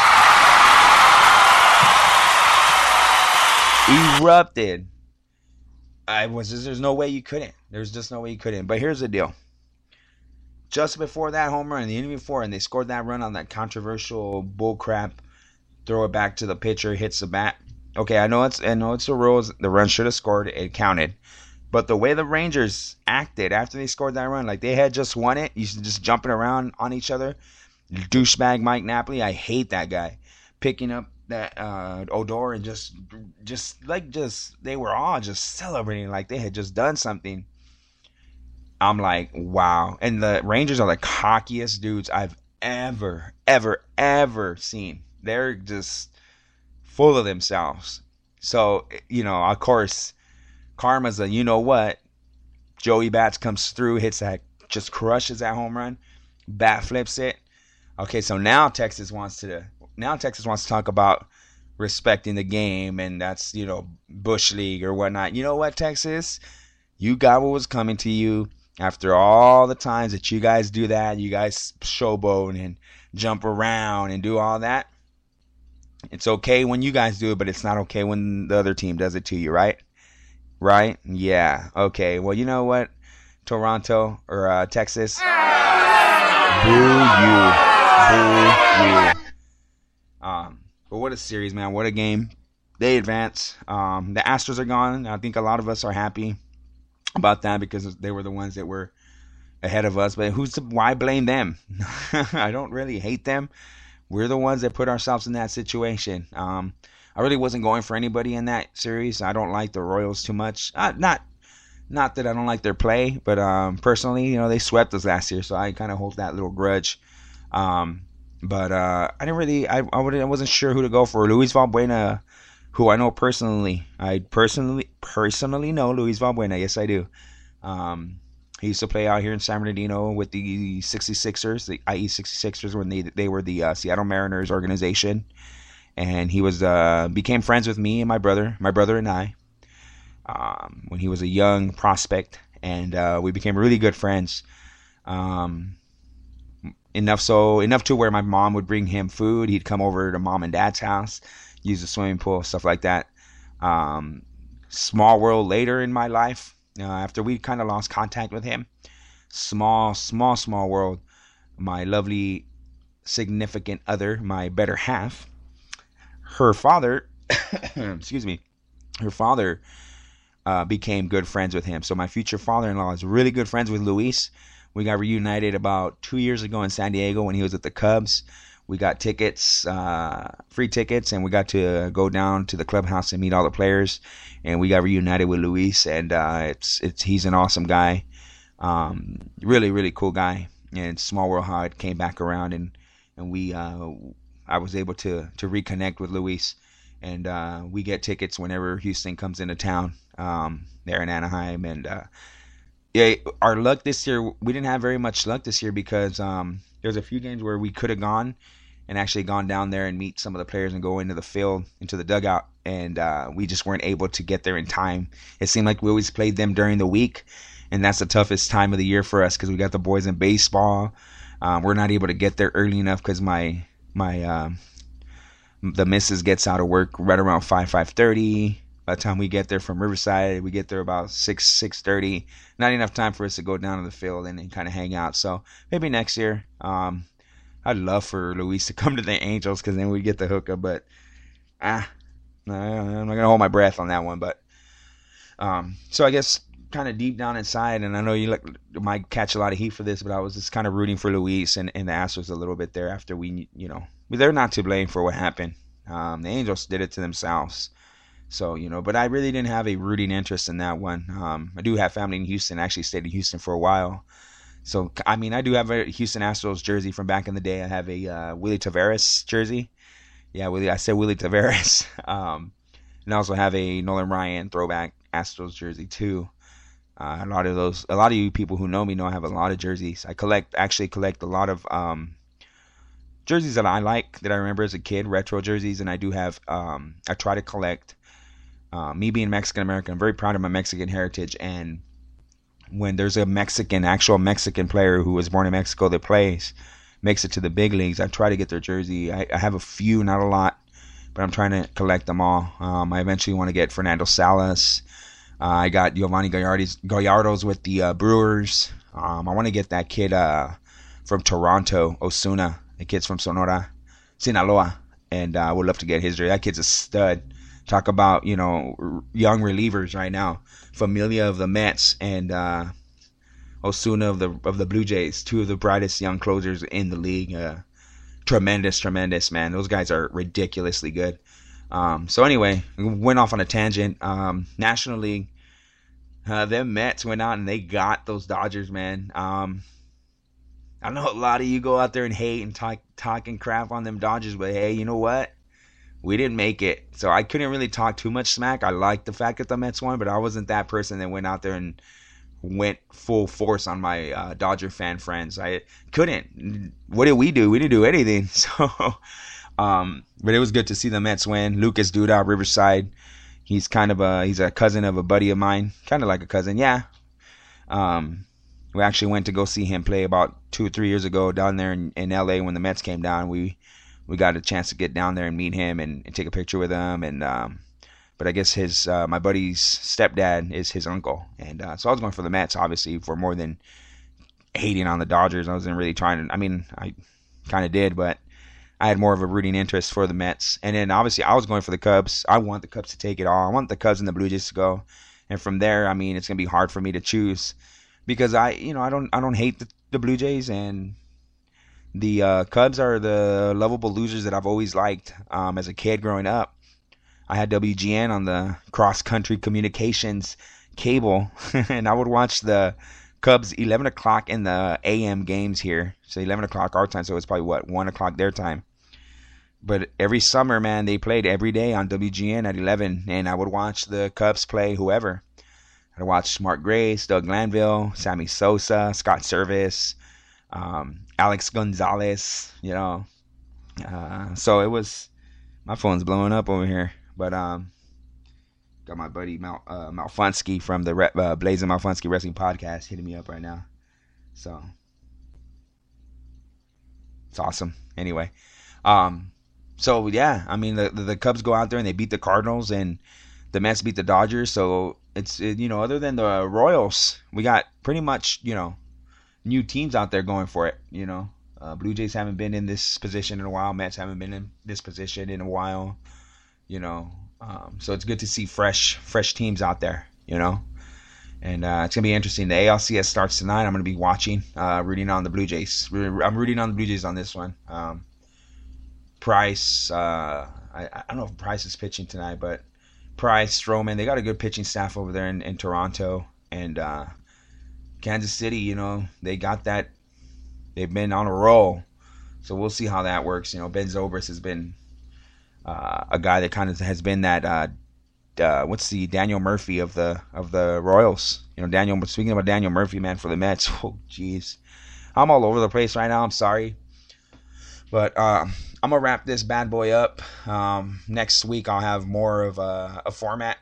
[4.19, 4.87] erupted.
[6.07, 7.53] I was just, there's no way you couldn't.
[7.69, 8.65] There's just no way you couldn't.
[8.65, 9.33] But here's the deal.
[10.69, 13.49] Just before that home run, the inning before, and they scored that run on that
[13.49, 15.11] controversial bullcrap,
[15.89, 17.55] throw it back to the pitcher, hits the bat.
[17.97, 19.51] Okay, I know it's I know it's the rules.
[19.59, 20.47] The run should have scored.
[20.47, 21.15] It counted.
[21.71, 25.15] But the way the Rangers acted after they scored that run, like they had just
[25.15, 27.35] won it, you just jumping around on each other.
[27.91, 30.19] Douchebag Mike Napoli, I hate that guy.
[30.59, 32.93] Picking up that uh, Odor and just
[33.43, 37.45] just like just they were all just celebrating like they had just done something.
[38.79, 39.97] I'm like, wow.
[40.01, 45.01] And the Rangers are the cockiest dudes I've ever, ever, ever seen.
[45.23, 46.09] They're just
[46.83, 48.01] full of themselves.
[48.39, 50.13] So, you know, of course,
[50.77, 51.99] Karma's a you know what.
[52.77, 55.97] Joey Bats comes through, hits that, just crushes that home run,
[56.47, 57.35] bat flips it.
[57.99, 59.65] Okay, so now Texas wants to
[59.97, 61.27] now Texas wants to talk about
[61.77, 65.35] respecting the game and that's you know bush league or whatnot.
[65.35, 66.39] You know what, Texas?
[66.97, 68.47] You got what was coming to you
[68.79, 71.17] after all the times that you guys do that.
[71.17, 72.77] You guys showboat and
[73.13, 74.87] jump around and do all that.
[76.11, 78.97] It's okay when you guys do it, but it's not okay when the other team
[78.97, 79.77] does it to you, right?
[80.59, 80.97] Right?
[81.03, 81.69] Yeah.
[81.75, 82.19] Okay.
[82.19, 82.89] Well, you know what,
[83.45, 85.19] Toronto or uh, Texas.
[85.19, 87.41] Boo you.
[88.09, 89.11] Boo you.
[90.21, 90.59] Um,
[90.89, 91.71] but what a series, man!
[91.71, 92.29] What a game!
[92.79, 93.55] They advance.
[93.67, 95.05] Um, the Astros are gone.
[95.05, 96.35] I think a lot of us are happy
[97.15, 98.91] about that because they were the ones that were
[99.63, 100.15] ahead of us.
[100.15, 101.57] But who's why blame them?
[102.33, 103.49] I don't really hate them,
[104.09, 106.27] we're the ones that put ourselves in that situation.
[106.33, 106.73] Um,
[107.15, 109.21] I really wasn't going for anybody in that series.
[109.21, 110.71] I don't like the Royals too much.
[110.75, 111.21] Uh, not
[111.89, 115.05] not that I don't like their play, but um, personally, you know, they swept us
[115.05, 116.99] last year, so I kind of hold that little grudge.
[117.51, 118.01] Um,
[118.43, 121.27] but uh, I didn't really, I, I, I wasn't sure who to go for.
[121.27, 122.21] Luis Valbuena,
[122.71, 126.59] who I know personally, I personally personally know Luis Valbuena.
[126.59, 127.07] Yes, I do.
[127.63, 128.19] Um,
[128.61, 132.75] he used to play out here in San Bernardino with the 66ers, the IE 66ers,
[132.75, 135.25] when they they were the uh, Seattle Mariners organization,
[135.95, 139.35] and he was uh, became friends with me and my brother, my brother and I,
[140.25, 144.43] um, when he was a young prospect, and uh, we became really good friends.
[145.05, 145.77] Um,
[146.93, 149.49] enough so enough to where my mom would bring him food.
[149.49, 151.21] He'd come over to mom and dad's house,
[151.63, 153.07] use the swimming pool, stuff like that.
[153.61, 154.23] Um,
[154.69, 158.67] small world later in my life, uh, after we kind of lost contact with him,
[159.29, 160.99] small, small, small world.
[161.57, 162.45] My lovely,
[163.03, 165.29] significant other, my better half,
[166.37, 167.09] her father,
[167.75, 168.39] excuse me,
[168.99, 169.61] her father
[170.45, 171.81] uh, became good friends with him.
[171.83, 174.31] So my future father-in-law is really good friends with Luis.
[174.73, 177.71] We got reunited about two years ago in San Diego when he was with the
[177.71, 178.23] Cubs.
[178.69, 183.11] We got tickets, uh, free tickets, and we got to go down to the clubhouse
[183.11, 183.99] and meet all the players.
[184.43, 188.03] And we got reunited with Luis, and uh, it's it's he's an awesome guy,
[188.59, 190.49] um, really really cool guy.
[190.71, 192.69] And small world how it came back around, and
[193.17, 193.89] and we uh,
[194.47, 196.53] I was able to to reconnect with Luis,
[197.01, 201.87] and uh, we get tickets whenever Houston comes into town um, there in Anaheim, and
[201.87, 202.03] uh,
[202.93, 206.59] yeah, our luck this year we didn't have very much luck this year because um,
[206.83, 208.35] there's a few games where we could have gone
[208.89, 211.21] and actually gone down there and meet some of the players and go into the
[211.21, 215.07] field, into the dugout, and uh, we just weren't able to get there in time.
[215.39, 217.23] It seemed like we always played them during the week,
[217.69, 220.07] and that's the toughest time of the year for us because we got the boys
[220.07, 220.91] in baseball.
[221.39, 224.49] Um, we're not able to get there early enough because my my uh,
[225.61, 228.59] the missus gets out of work right around five five thirty.
[228.87, 232.25] By the time we get there from Riverside, we get there about six six thirty.
[232.57, 234.73] Not enough time for us to go down to the field and, and kind of
[234.73, 235.15] hang out.
[235.15, 236.43] So maybe next year.
[236.59, 237.05] Um,
[237.65, 240.61] I'd love for Luis to come to the Angels because then we'd get the hookup.
[240.61, 240.85] But
[241.61, 241.89] ah,
[242.47, 244.19] I'm not gonna hold my breath on that one.
[244.19, 244.41] But
[245.37, 246.41] um, so I guess
[246.71, 248.43] kind of deep down inside, and I know you like,
[248.73, 250.97] might catch a lot of heat for this, but I was just kind of rooting
[250.97, 254.31] for Luis and, and the Astros a little bit there after we, you know, they're
[254.31, 255.55] not to blame for what happened.
[255.87, 257.71] Um, the Angels did it to themselves.
[258.29, 261.05] So, you know, but I really didn't have a rooting interest in that one.
[261.09, 262.59] Um, I do have family in Houston.
[262.59, 264.03] I actually stayed in Houston for a while.
[264.69, 267.63] So I mean, I do have a Houston Astros jersey from back in the day.
[267.63, 269.71] I have a uh, Willy Taveras jersey.
[270.31, 270.69] Yeah, Willy.
[270.69, 271.85] I said Willy Taveras.
[272.07, 272.51] Um,
[273.05, 276.29] and I also have a Nolan Ryan throwback Astros jersey too.
[276.97, 279.11] Uh, a lot of those, a lot of you people who know me know I
[279.11, 280.05] have a lot of jerseys.
[280.07, 282.15] I collect, actually collect a lot of um,
[283.25, 286.11] jerseys that I like that I remember as a kid, retro jerseys, and I do
[286.11, 286.39] have.
[286.47, 287.95] Um, I try to collect.
[288.71, 291.81] Uh, me being Mexican American, I'm very proud of my Mexican heritage, and
[292.71, 296.53] when there's a Mexican, actual Mexican player who was born in Mexico that plays,
[297.01, 299.11] makes it to the big leagues, I try to get their jersey.
[299.11, 300.59] I, I have a few, not a lot,
[301.13, 302.51] but I'm trying to collect them all.
[302.59, 304.81] Um, I eventually want to get Fernando Salas.
[305.41, 308.71] Uh, I got Giovanni Gallardi's, Gallardo's with the uh, Brewers.
[308.93, 310.49] Um, I want to get that kid uh,
[311.05, 312.59] from Toronto, Osuna.
[312.77, 313.69] The kid's from Sonora,
[314.17, 314.77] Sinaloa,
[315.11, 316.29] and uh, I would love to get his jersey.
[316.29, 317.21] That kid's a stud.
[317.69, 320.41] Talk about you know young relievers right now.
[320.73, 322.65] Familia of the Mets and uh,
[323.63, 326.95] Osuna of the of the Blue Jays, two of the brightest young closers in the
[326.95, 327.31] league.
[327.31, 327.57] Uh,
[328.25, 329.51] tremendous, tremendous man.
[329.51, 331.19] Those guys are ridiculously good.
[331.69, 333.97] Um, so anyway, went off on a tangent.
[334.01, 335.27] Um, National League,
[336.27, 339.11] uh, them Mets went out and they got those Dodgers, man.
[339.13, 339.61] Um,
[340.81, 343.69] I know a lot of you go out there and hate and talk talking crap
[343.71, 345.31] on them Dodgers, but hey, you know what?
[346.01, 346.85] We didn't make it.
[346.95, 348.63] So I couldn't really talk too much smack.
[348.63, 351.27] I liked the fact that the Mets won, but I wasn't that person that went
[351.27, 351.81] out there and
[352.41, 355.37] went full force on my uh, Dodger fan friends.
[355.37, 356.73] I couldn't.
[356.87, 357.49] What did we do?
[357.49, 358.29] We didn't do anything.
[358.39, 358.69] So,
[359.57, 361.59] um, but it was good to see the Mets win.
[361.59, 362.91] Lucas Duda, Riverside.
[363.43, 366.23] He's kind of a he's a cousin of a buddy of mine, kind of like
[366.23, 366.57] a cousin.
[366.57, 366.83] Yeah.
[367.67, 368.25] Um,
[368.73, 371.57] we actually went to go see him play about two or three years ago down
[371.57, 372.39] there in, in L.A.
[372.39, 373.27] when the Mets came down.
[373.27, 373.57] We
[374.09, 376.31] we got a chance to get down there and meet him and, and take a
[376.31, 377.03] picture with him.
[377.03, 377.59] And um,
[378.17, 381.91] but I guess his uh, my buddy's stepdad is his uncle, and uh, so I
[381.93, 383.57] was going for the Mets, obviously, for more than
[384.53, 385.47] hating on the Dodgers.
[385.47, 386.33] I wasn't really trying to.
[386.33, 386.93] I mean, I
[387.47, 388.17] kind of did, but
[388.81, 390.57] I had more of a rooting interest for the Mets.
[390.63, 392.25] And then obviously I was going for the Cubs.
[392.29, 393.47] I want the Cubs to take it all.
[393.47, 394.83] I want the Cubs and the Blue Jays to go.
[395.29, 397.55] And from there, I mean, it's gonna be hard for me to choose
[398.05, 400.95] because I, you know, I don't, I don't hate the, the Blue Jays, and
[401.95, 406.01] the uh, Cubs are the lovable losers that I've always liked um, as a kid
[406.01, 406.55] growing up.
[407.27, 410.37] I had WGN on the cross country communications
[410.75, 412.75] cable, and I would watch the
[413.21, 415.95] Cubs 11 o'clock in the AM games here.
[416.03, 418.63] So 11 o'clock our time, so it's probably what 1 o'clock their time.
[419.61, 423.49] But every summer, man, they played every day on WGN at 11, and I would
[423.49, 425.21] watch the Cubs play whoever.
[425.97, 429.95] I'd watch Mark Grace, Doug Glanville, Sammy Sosa, Scott Servais,
[430.51, 433.05] um, Alex Gonzalez, you know.
[433.85, 435.09] Uh, so it was,
[435.65, 436.93] my phone's blowing up over here.
[437.17, 437.71] But um,
[438.85, 443.05] got my buddy Mal, uh, Malfunsky from the Re- uh, Blazing Malfunsky Wrestling Podcast hitting
[443.05, 443.65] me up right now.
[444.33, 444.63] So
[447.29, 447.75] it's awesome.
[447.97, 448.31] Anyway,
[448.85, 449.31] um,
[449.75, 452.17] so yeah, I mean the, the, the Cubs go out there and they beat the
[452.17, 452.97] Cardinals and
[453.51, 454.51] the Mets beat the Dodgers.
[454.51, 458.75] So it's it, you know other than the Royals, we got pretty much you know
[459.45, 460.75] new teams out there going for it.
[460.91, 461.29] You know,
[461.59, 463.73] uh, Blue Jays haven't been in this position in a while.
[463.73, 465.97] Mets haven't been in this position in a while.
[466.67, 467.11] You know,
[467.41, 470.07] um, so it's good to see fresh fresh teams out there.
[470.27, 470.61] You know,
[471.41, 472.47] and uh, it's gonna be interesting.
[472.47, 473.65] The ALCS starts tonight.
[473.65, 475.89] I'm gonna be watching, uh, rooting on the Blue Jays.
[475.91, 477.55] I'm rooting on the Blue Jays on this one.
[477.67, 478.05] Um,
[479.19, 482.61] Price, uh, I, I don't know if Price is pitching tonight, but
[483.17, 487.05] Price, Stroman, they got a good pitching staff over there in, in Toronto, and uh,
[488.01, 488.57] Kansas City.
[488.57, 489.89] You know, they got that.
[490.75, 491.83] They've been on a roll,
[492.41, 493.53] so we'll see how that works.
[493.53, 494.73] You know, Ben Zobrist has been
[495.65, 497.45] uh, a guy that kind of has been that.
[497.45, 497.67] Uh,
[498.39, 501.43] uh, what's the Daniel Murphy of the of the Royals?
[501.57, 501.99] You know, Daniel.
[502.05, 503.69] Speaking about Daniel Murphy, man, for the Mets.
[503.83, 504.57] Oh, jeez,
[505.15, 506.23] I'm all over the place right now.
[506.23, 506.75] I'm sorry,
[507.91, 508.45] but uh,
[508.81, 510.21] I'm gonna wrap this bad boy up.
[510.47, 513.57] Um, next week I'll have more of a, a format.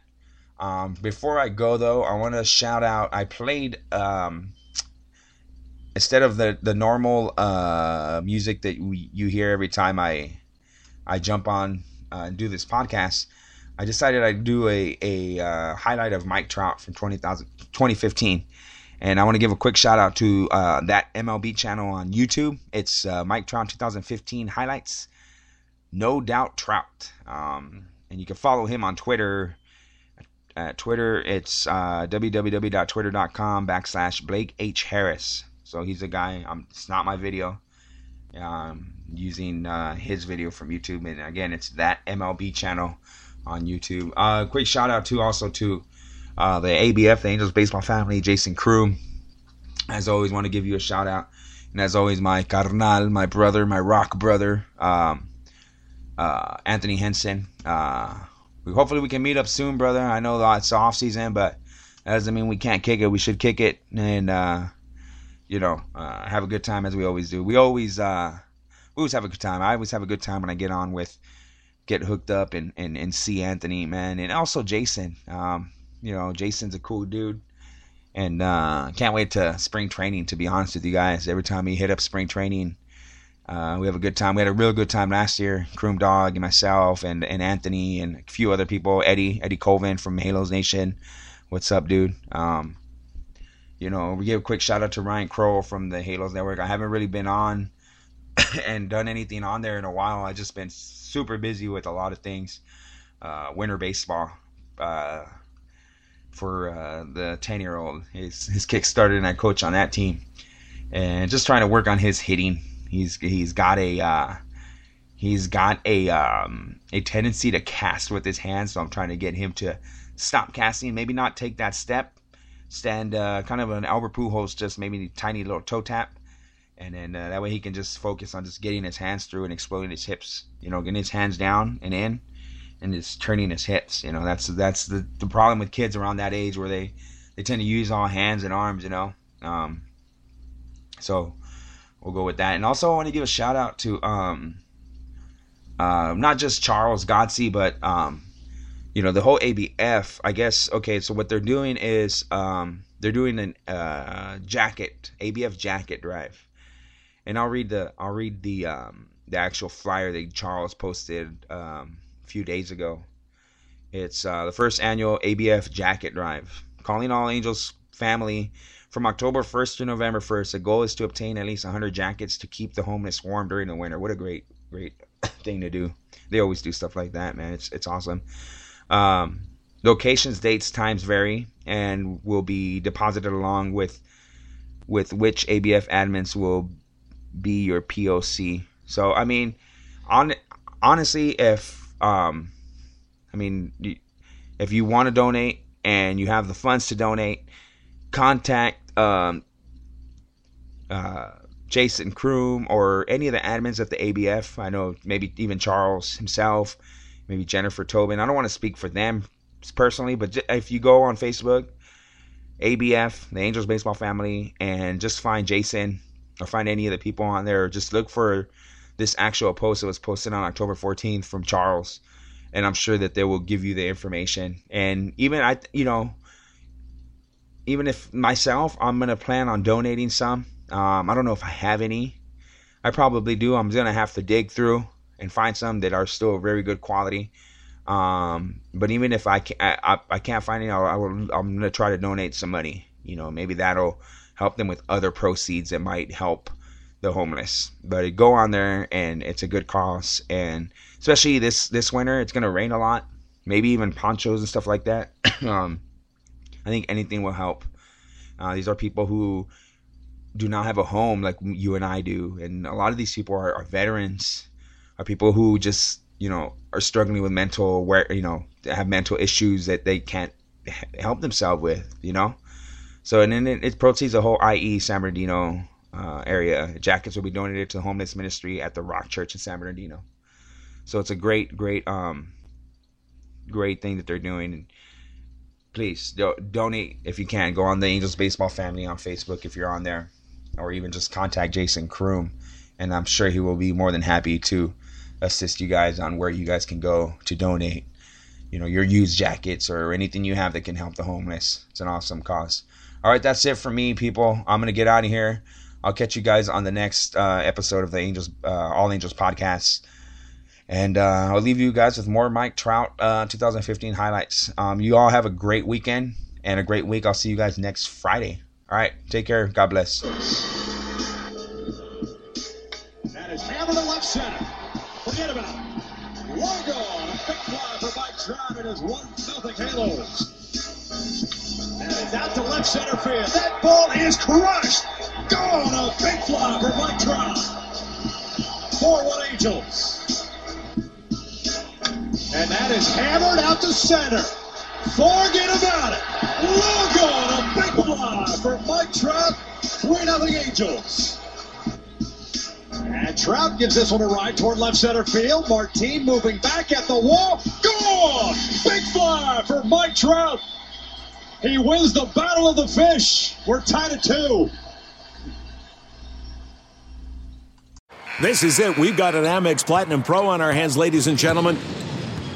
[0.59, 3.13] Um, before I go though, I want to shout out.
[3.13, 4.53] I played um,
[5.95, 10.37] instead of the the normal uh, music that we, you hear every time I
[11.05, 13.27] I jump on uh, and do this podcast.
[13.79, 18.45] I decided I'd do a a uh, highlight of Mike Trout from 2015.
[18.99, 22.11] And I want to give a quick shout out to uh, that MLB channel on
[22.11, 22.57] YouTube.
[22.73, 25.07] It's uh, Mike Trout 2015 highlights.
[25.91, 27.11] No doubt Trout.
[27.27, 29.55] Um, and you can follow him on Twitter.
[30.57, 34.85] At Twitter, it's uh, www.twitter.com backslash Blake H.
[34.85, 35.43] Harris.
[35.63, 36.43] So he's a guy.
[36.47, 37.61] Um, it's not my video.
[38.35, 41.07] Um, using uh, his video from YouTube.
[41.07, 42.97] And again, it's that MLB channel
[43.45, 44.11] on YouTube.
[44.17, 45.83] Uh, quick shout out to also to
[46.39, 48.95] uh, the ABF, the Angels Baseball Family, Jason Kroom.
[49.89, 51.29] As always, want to give you a shout out.
[51.71, 55.29] And as always, my carnal, my brother, my rock brother, um,
[56.17, 57.45] uh, Anthony Henson.
[58.67, 60.01] We, hopefully, we can meet up soon, brother.
[60.01, 61.57] I know it's off season, but
[62.03, 63.07] that doesn't mean we can't kick it.
[63.07, 64.65] We should kick it and, uh,
[65.47, 67.41] you know, uh, have a good time as we always do.
[67.41, 68.37] We always, uh,
[68.93, 69.61] we always have a good time.
[69.61, 71.17] I always have a good time when I get on with,
[71.85, 74.19] get hooked up and, and, and see Anthony, man.
[74.19, 75.15] And also Jason.
[75.29, 77.39] Um, you know, Jason's a cool dude.
[78.15, 81.29] And uh, can't wait to spring training, to be honest with you guys.
[81.29, 82.75] Every time he hit up spring training,
[83.47, 84.35] uh, we have a good time.
[84.35, 85.67] We had a real good time last year.
[85.75, 89.01] Kroom Dog and myself and, and Anthony and a few other people.
[89.05, 90.95] Eddie, Eddie Colvin from Halos Nation.
[91.49, 92.13] What's up, dude?
[92.31, 92.75] Um,
[93.79, 96.59] you know, we give a quick shout out to Ryan Crow from the Halos Network.
[96.59, 97.71] I haven't really been on
[98.65, 100.25] and done anything on there in a while.
[100.25, 102.59] I've just been super busy with a lot of things.
[103.21, 104.31] Uh, winter baseball.
[104.77, 105.23] Uh,
[106.37, 108.03] for uh, the 10 year old.
[108.13, 110.21] His, his kick started, and I coach on that team.
[110.91, 112.61] And just trying to work on his hitting.
[112.89, 114.35] He's he's got a uh,
[115.15, 119.17] he's got a um, a tendency to cast with his hands, so I'm trying to
[119.17, 119.77] get him to
[120.15, 122.17] stop casting, maybe not take that step,
[122.69, 126.17] stand uh, kind of an Albert Pujols, just maybe a tiny little toe tap,
[126.77, 129.43] and then uh, that way he can just focus on just getting his hands through
[129.43, 132.21] and exploding his hips, you know, getting his hands down and in,
[132.81, 134.03] and just turning his hips.
[134.03, 136.93] You know, that's that's the, the problem with kids around that age where they
[137.35, 138.83] they tend to use all hands and arms.
[138.83, 139.83] You know, um,
[140.99, 141.35] so
[142.07, 142.55] we'll go with that.
[142.55, 144.59] And also, I want to give a shout out to um,
[145.77, 148.23] uh, not just Charles Godsey, but um,
[148.95, 150.21] you know the whole ABF.
[150.23, 151.01] I guess okay.
[151.01, 156.47] So what they're doing is um, they're doing an uh, jacket ABF jacket drive,
[157.25, 161.97] and I'll read the I'll read the um, the actual flyer that Charles posted um,
[162.23, 163.03] a few days ago.
[163.91, 168.53] It's uh, the first annual ABF jacket drive, calling all Angels family
[168.89, 170.51] from October 1st to November 1st.
[170.53, 173.67] The goal is to obtain at least 100 jackets to keep the homeless warm during
[173.67, 173.99] the winter.
[173.99, 174.93] What a great, great
[175.43, 175.93] thing to do.
[176.29, 177.53] They always do stuff like that, man.
[177.53, 178.21] It's it's awesome.
[178.89, 179.41] Um,
[179.83, 183.99] locations, dates, times vary, and will be deposited along with
[184.87, 186.69] with which ABF admins will
[187.39, 188.63] be your POC.
[188.85, 189.55] So I mean,
[190.07, 190.33] on
[190.81, 192.51] honestly, if um,
[193.33, 193.99] I mean,
[194.59, 197.45] if you want to donate and you have the funds to donate,
[198.17, 199.43] contact um,
[200.89, 201.29] uh,
[201.67, 204.57] Jason Kroom or any of the admins at the ABF.
[204.57, 206.77] I know maybe even Charles himself,
[207.27, 208.19] maybe Jennifer Tobin.
[208.19, 209.23] I don't want to speak for them
[209.75, 211.67] personally, but if you go on Facebook,
[212.59, 215.99] ABF, the Angels Baseball Family, and just find Jason
[216.41, 218.49] or find any of the people on there, just look for
[218.97, 221.99] this actual post that was posted on October 14th from Charles,
[222.51, 224.63] and I'm sure that they will give you the information.
[224.71, 226.15] And even I, you know,
[227.67, 231.49] even if myself, I'm gonna plan on donating some um, I don't know if I
[231.49, 232.19] have any.
[232.83, 233.55] I probably do.
[233.55, 234.87] I'm gonna have to dig through
[235.19, 237.31] and find some that are still very good quality.
[237.85, 241.69] Um, but even if I can't, I, I can't find any, I will, I'm gonna
[241.69, 242.87] try to donate some money.
[243.03, 244.01] You know, maybe that'll
[244.35, 246.49] help them with other proceeds that might help
[247.01, 247.71] the homeless.
[247.83, 250.21] But go on there and it's a good cause.
[250.29, 253.07] And especially this this winter, it's gonna rain a lot.
[253.45, 255.13] Maybe even ponchos and stuff like that.
[255.43, 255.79] um,
[256.67, 257.63] I think anything will help.
[258.37, 259.47] Uh, these are people who
[260.35, 263.15] do not have a home like you and I do, and a lot of these
[263.15, 264.49] people are, are veterans,
[264.99, 269.15] are people who just you know are struggling with mental where you know have mental
[269.17, 270.33] issues that they can't
[270.99, 272.35] help themselves with, you know.
[273.01, 275.63] So and then it, it proceeds the whole IE San Bernardino
[275.93, 276.77] uh, area.
[276.79, 280.03] Jackets will be donated to the homeless ministry at the Rock Church in San Bernardino.
[280.83, 282.33] So it's a great, great, um,
[283.49, 284.67] great thing that they're doing.
[285.77, 287.53] Please do- donate if you can.
[287.53, 290.09] Go on the Angels Baseball Family on Facebook if you're on there
[290.57, 292.31] or even just contact Jason Kroom,
[292.79, 294.73] and I'm sure he will be more than happy to
[295.21, 297.85] assist you guys on where you guys can go to donate.
[298.49, 301.63] You know, your used jackets or anything you have that can help the homeless.
[301.69, 302.63] It's an awesome cause.
[303.03, 304.43] All right, that's it for me, people.
[304.47, 305.43] I'm gonna get out of here.
[305.83, 309.13] I'll catch you guys on the next uh, episode of the Angels, uh, All Angels
[309.13, 309.81] podcast.
[310.69, 314.51] And uh, I'll leave you guys with more Mike Trout uh, 2015 highlights.
[314.57, 317.05] Um, you all have a great weekend and a great week.
[317.05, 318.41] I'll see you guys next Friday.
[318.69, 318.91] All right.
[319.09, 319.47] Take care.
[319.47, 320.01] God bless.
[320.01, 320.11] That
[323.31, 324.45] is hammered to left center.
[325.05, 325.55] Forget about it.
[326.35, 329.39] Logo on a big fly for Mike Trout and his 1 0
[329.69, 330.33] Halos.
[331.81, 333.27] And it's out to left center field.
[333.27, 334.83] That ball is crushed.
[335.29, 335.73] Gone.
[335.73, 337.37] A big fly for Mike Trout.
[338.79, 340.26] 4 1 Angels.
[342.37, 344.21] And that is hammered out to center.
[344.93, 346.03] Forget about it.
[346.43, 349.33] Logo on a big fly for Mike Trout.
[349.63, 351.19] 3 0 Angels.
[352.73, 355.49] And Trout gives this one a ride toward left center field.
[355.49, 357.41] Martin moving back at the wall.
[357.63, 358.35] Gone!
[358.63, 360.39] Big fly for Mike Trout.
[361.41, 363.35] He wins the battle of the fish.
[363.47, 364.51] We're tied at two.
[368.21, 368.77] This is it.
[368.77, 371.57] We've got an Amex Platinum Pro on our hands, ladies and gentlemen.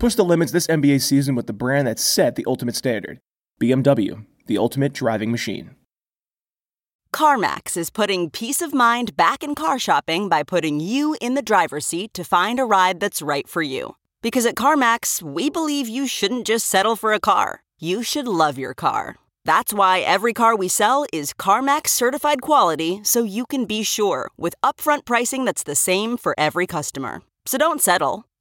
[0.00, 3.20] Push the limits this NBA season with the brand that set the ultimate standard
[3.60, 5.76] BMW, the ultimate driving machine.
[7.14, 11.42] CarMax is putting peace of mind back in car shopping by putting you in the
[11.42, 13.94] driver's seat to find a ride that's right for you.
[14.20, 18.58] Because at CarMax, we believe you shouldn't just settle for a car, you should love
[18.58, 19.14] your car.
[19.44, 24.30] That's why every car we sell is CarMax certified quality so you can be sure
[24.36, 27.22] with upfront pricing that's the same for every customer.
[27.46, 28.24] So don't settle.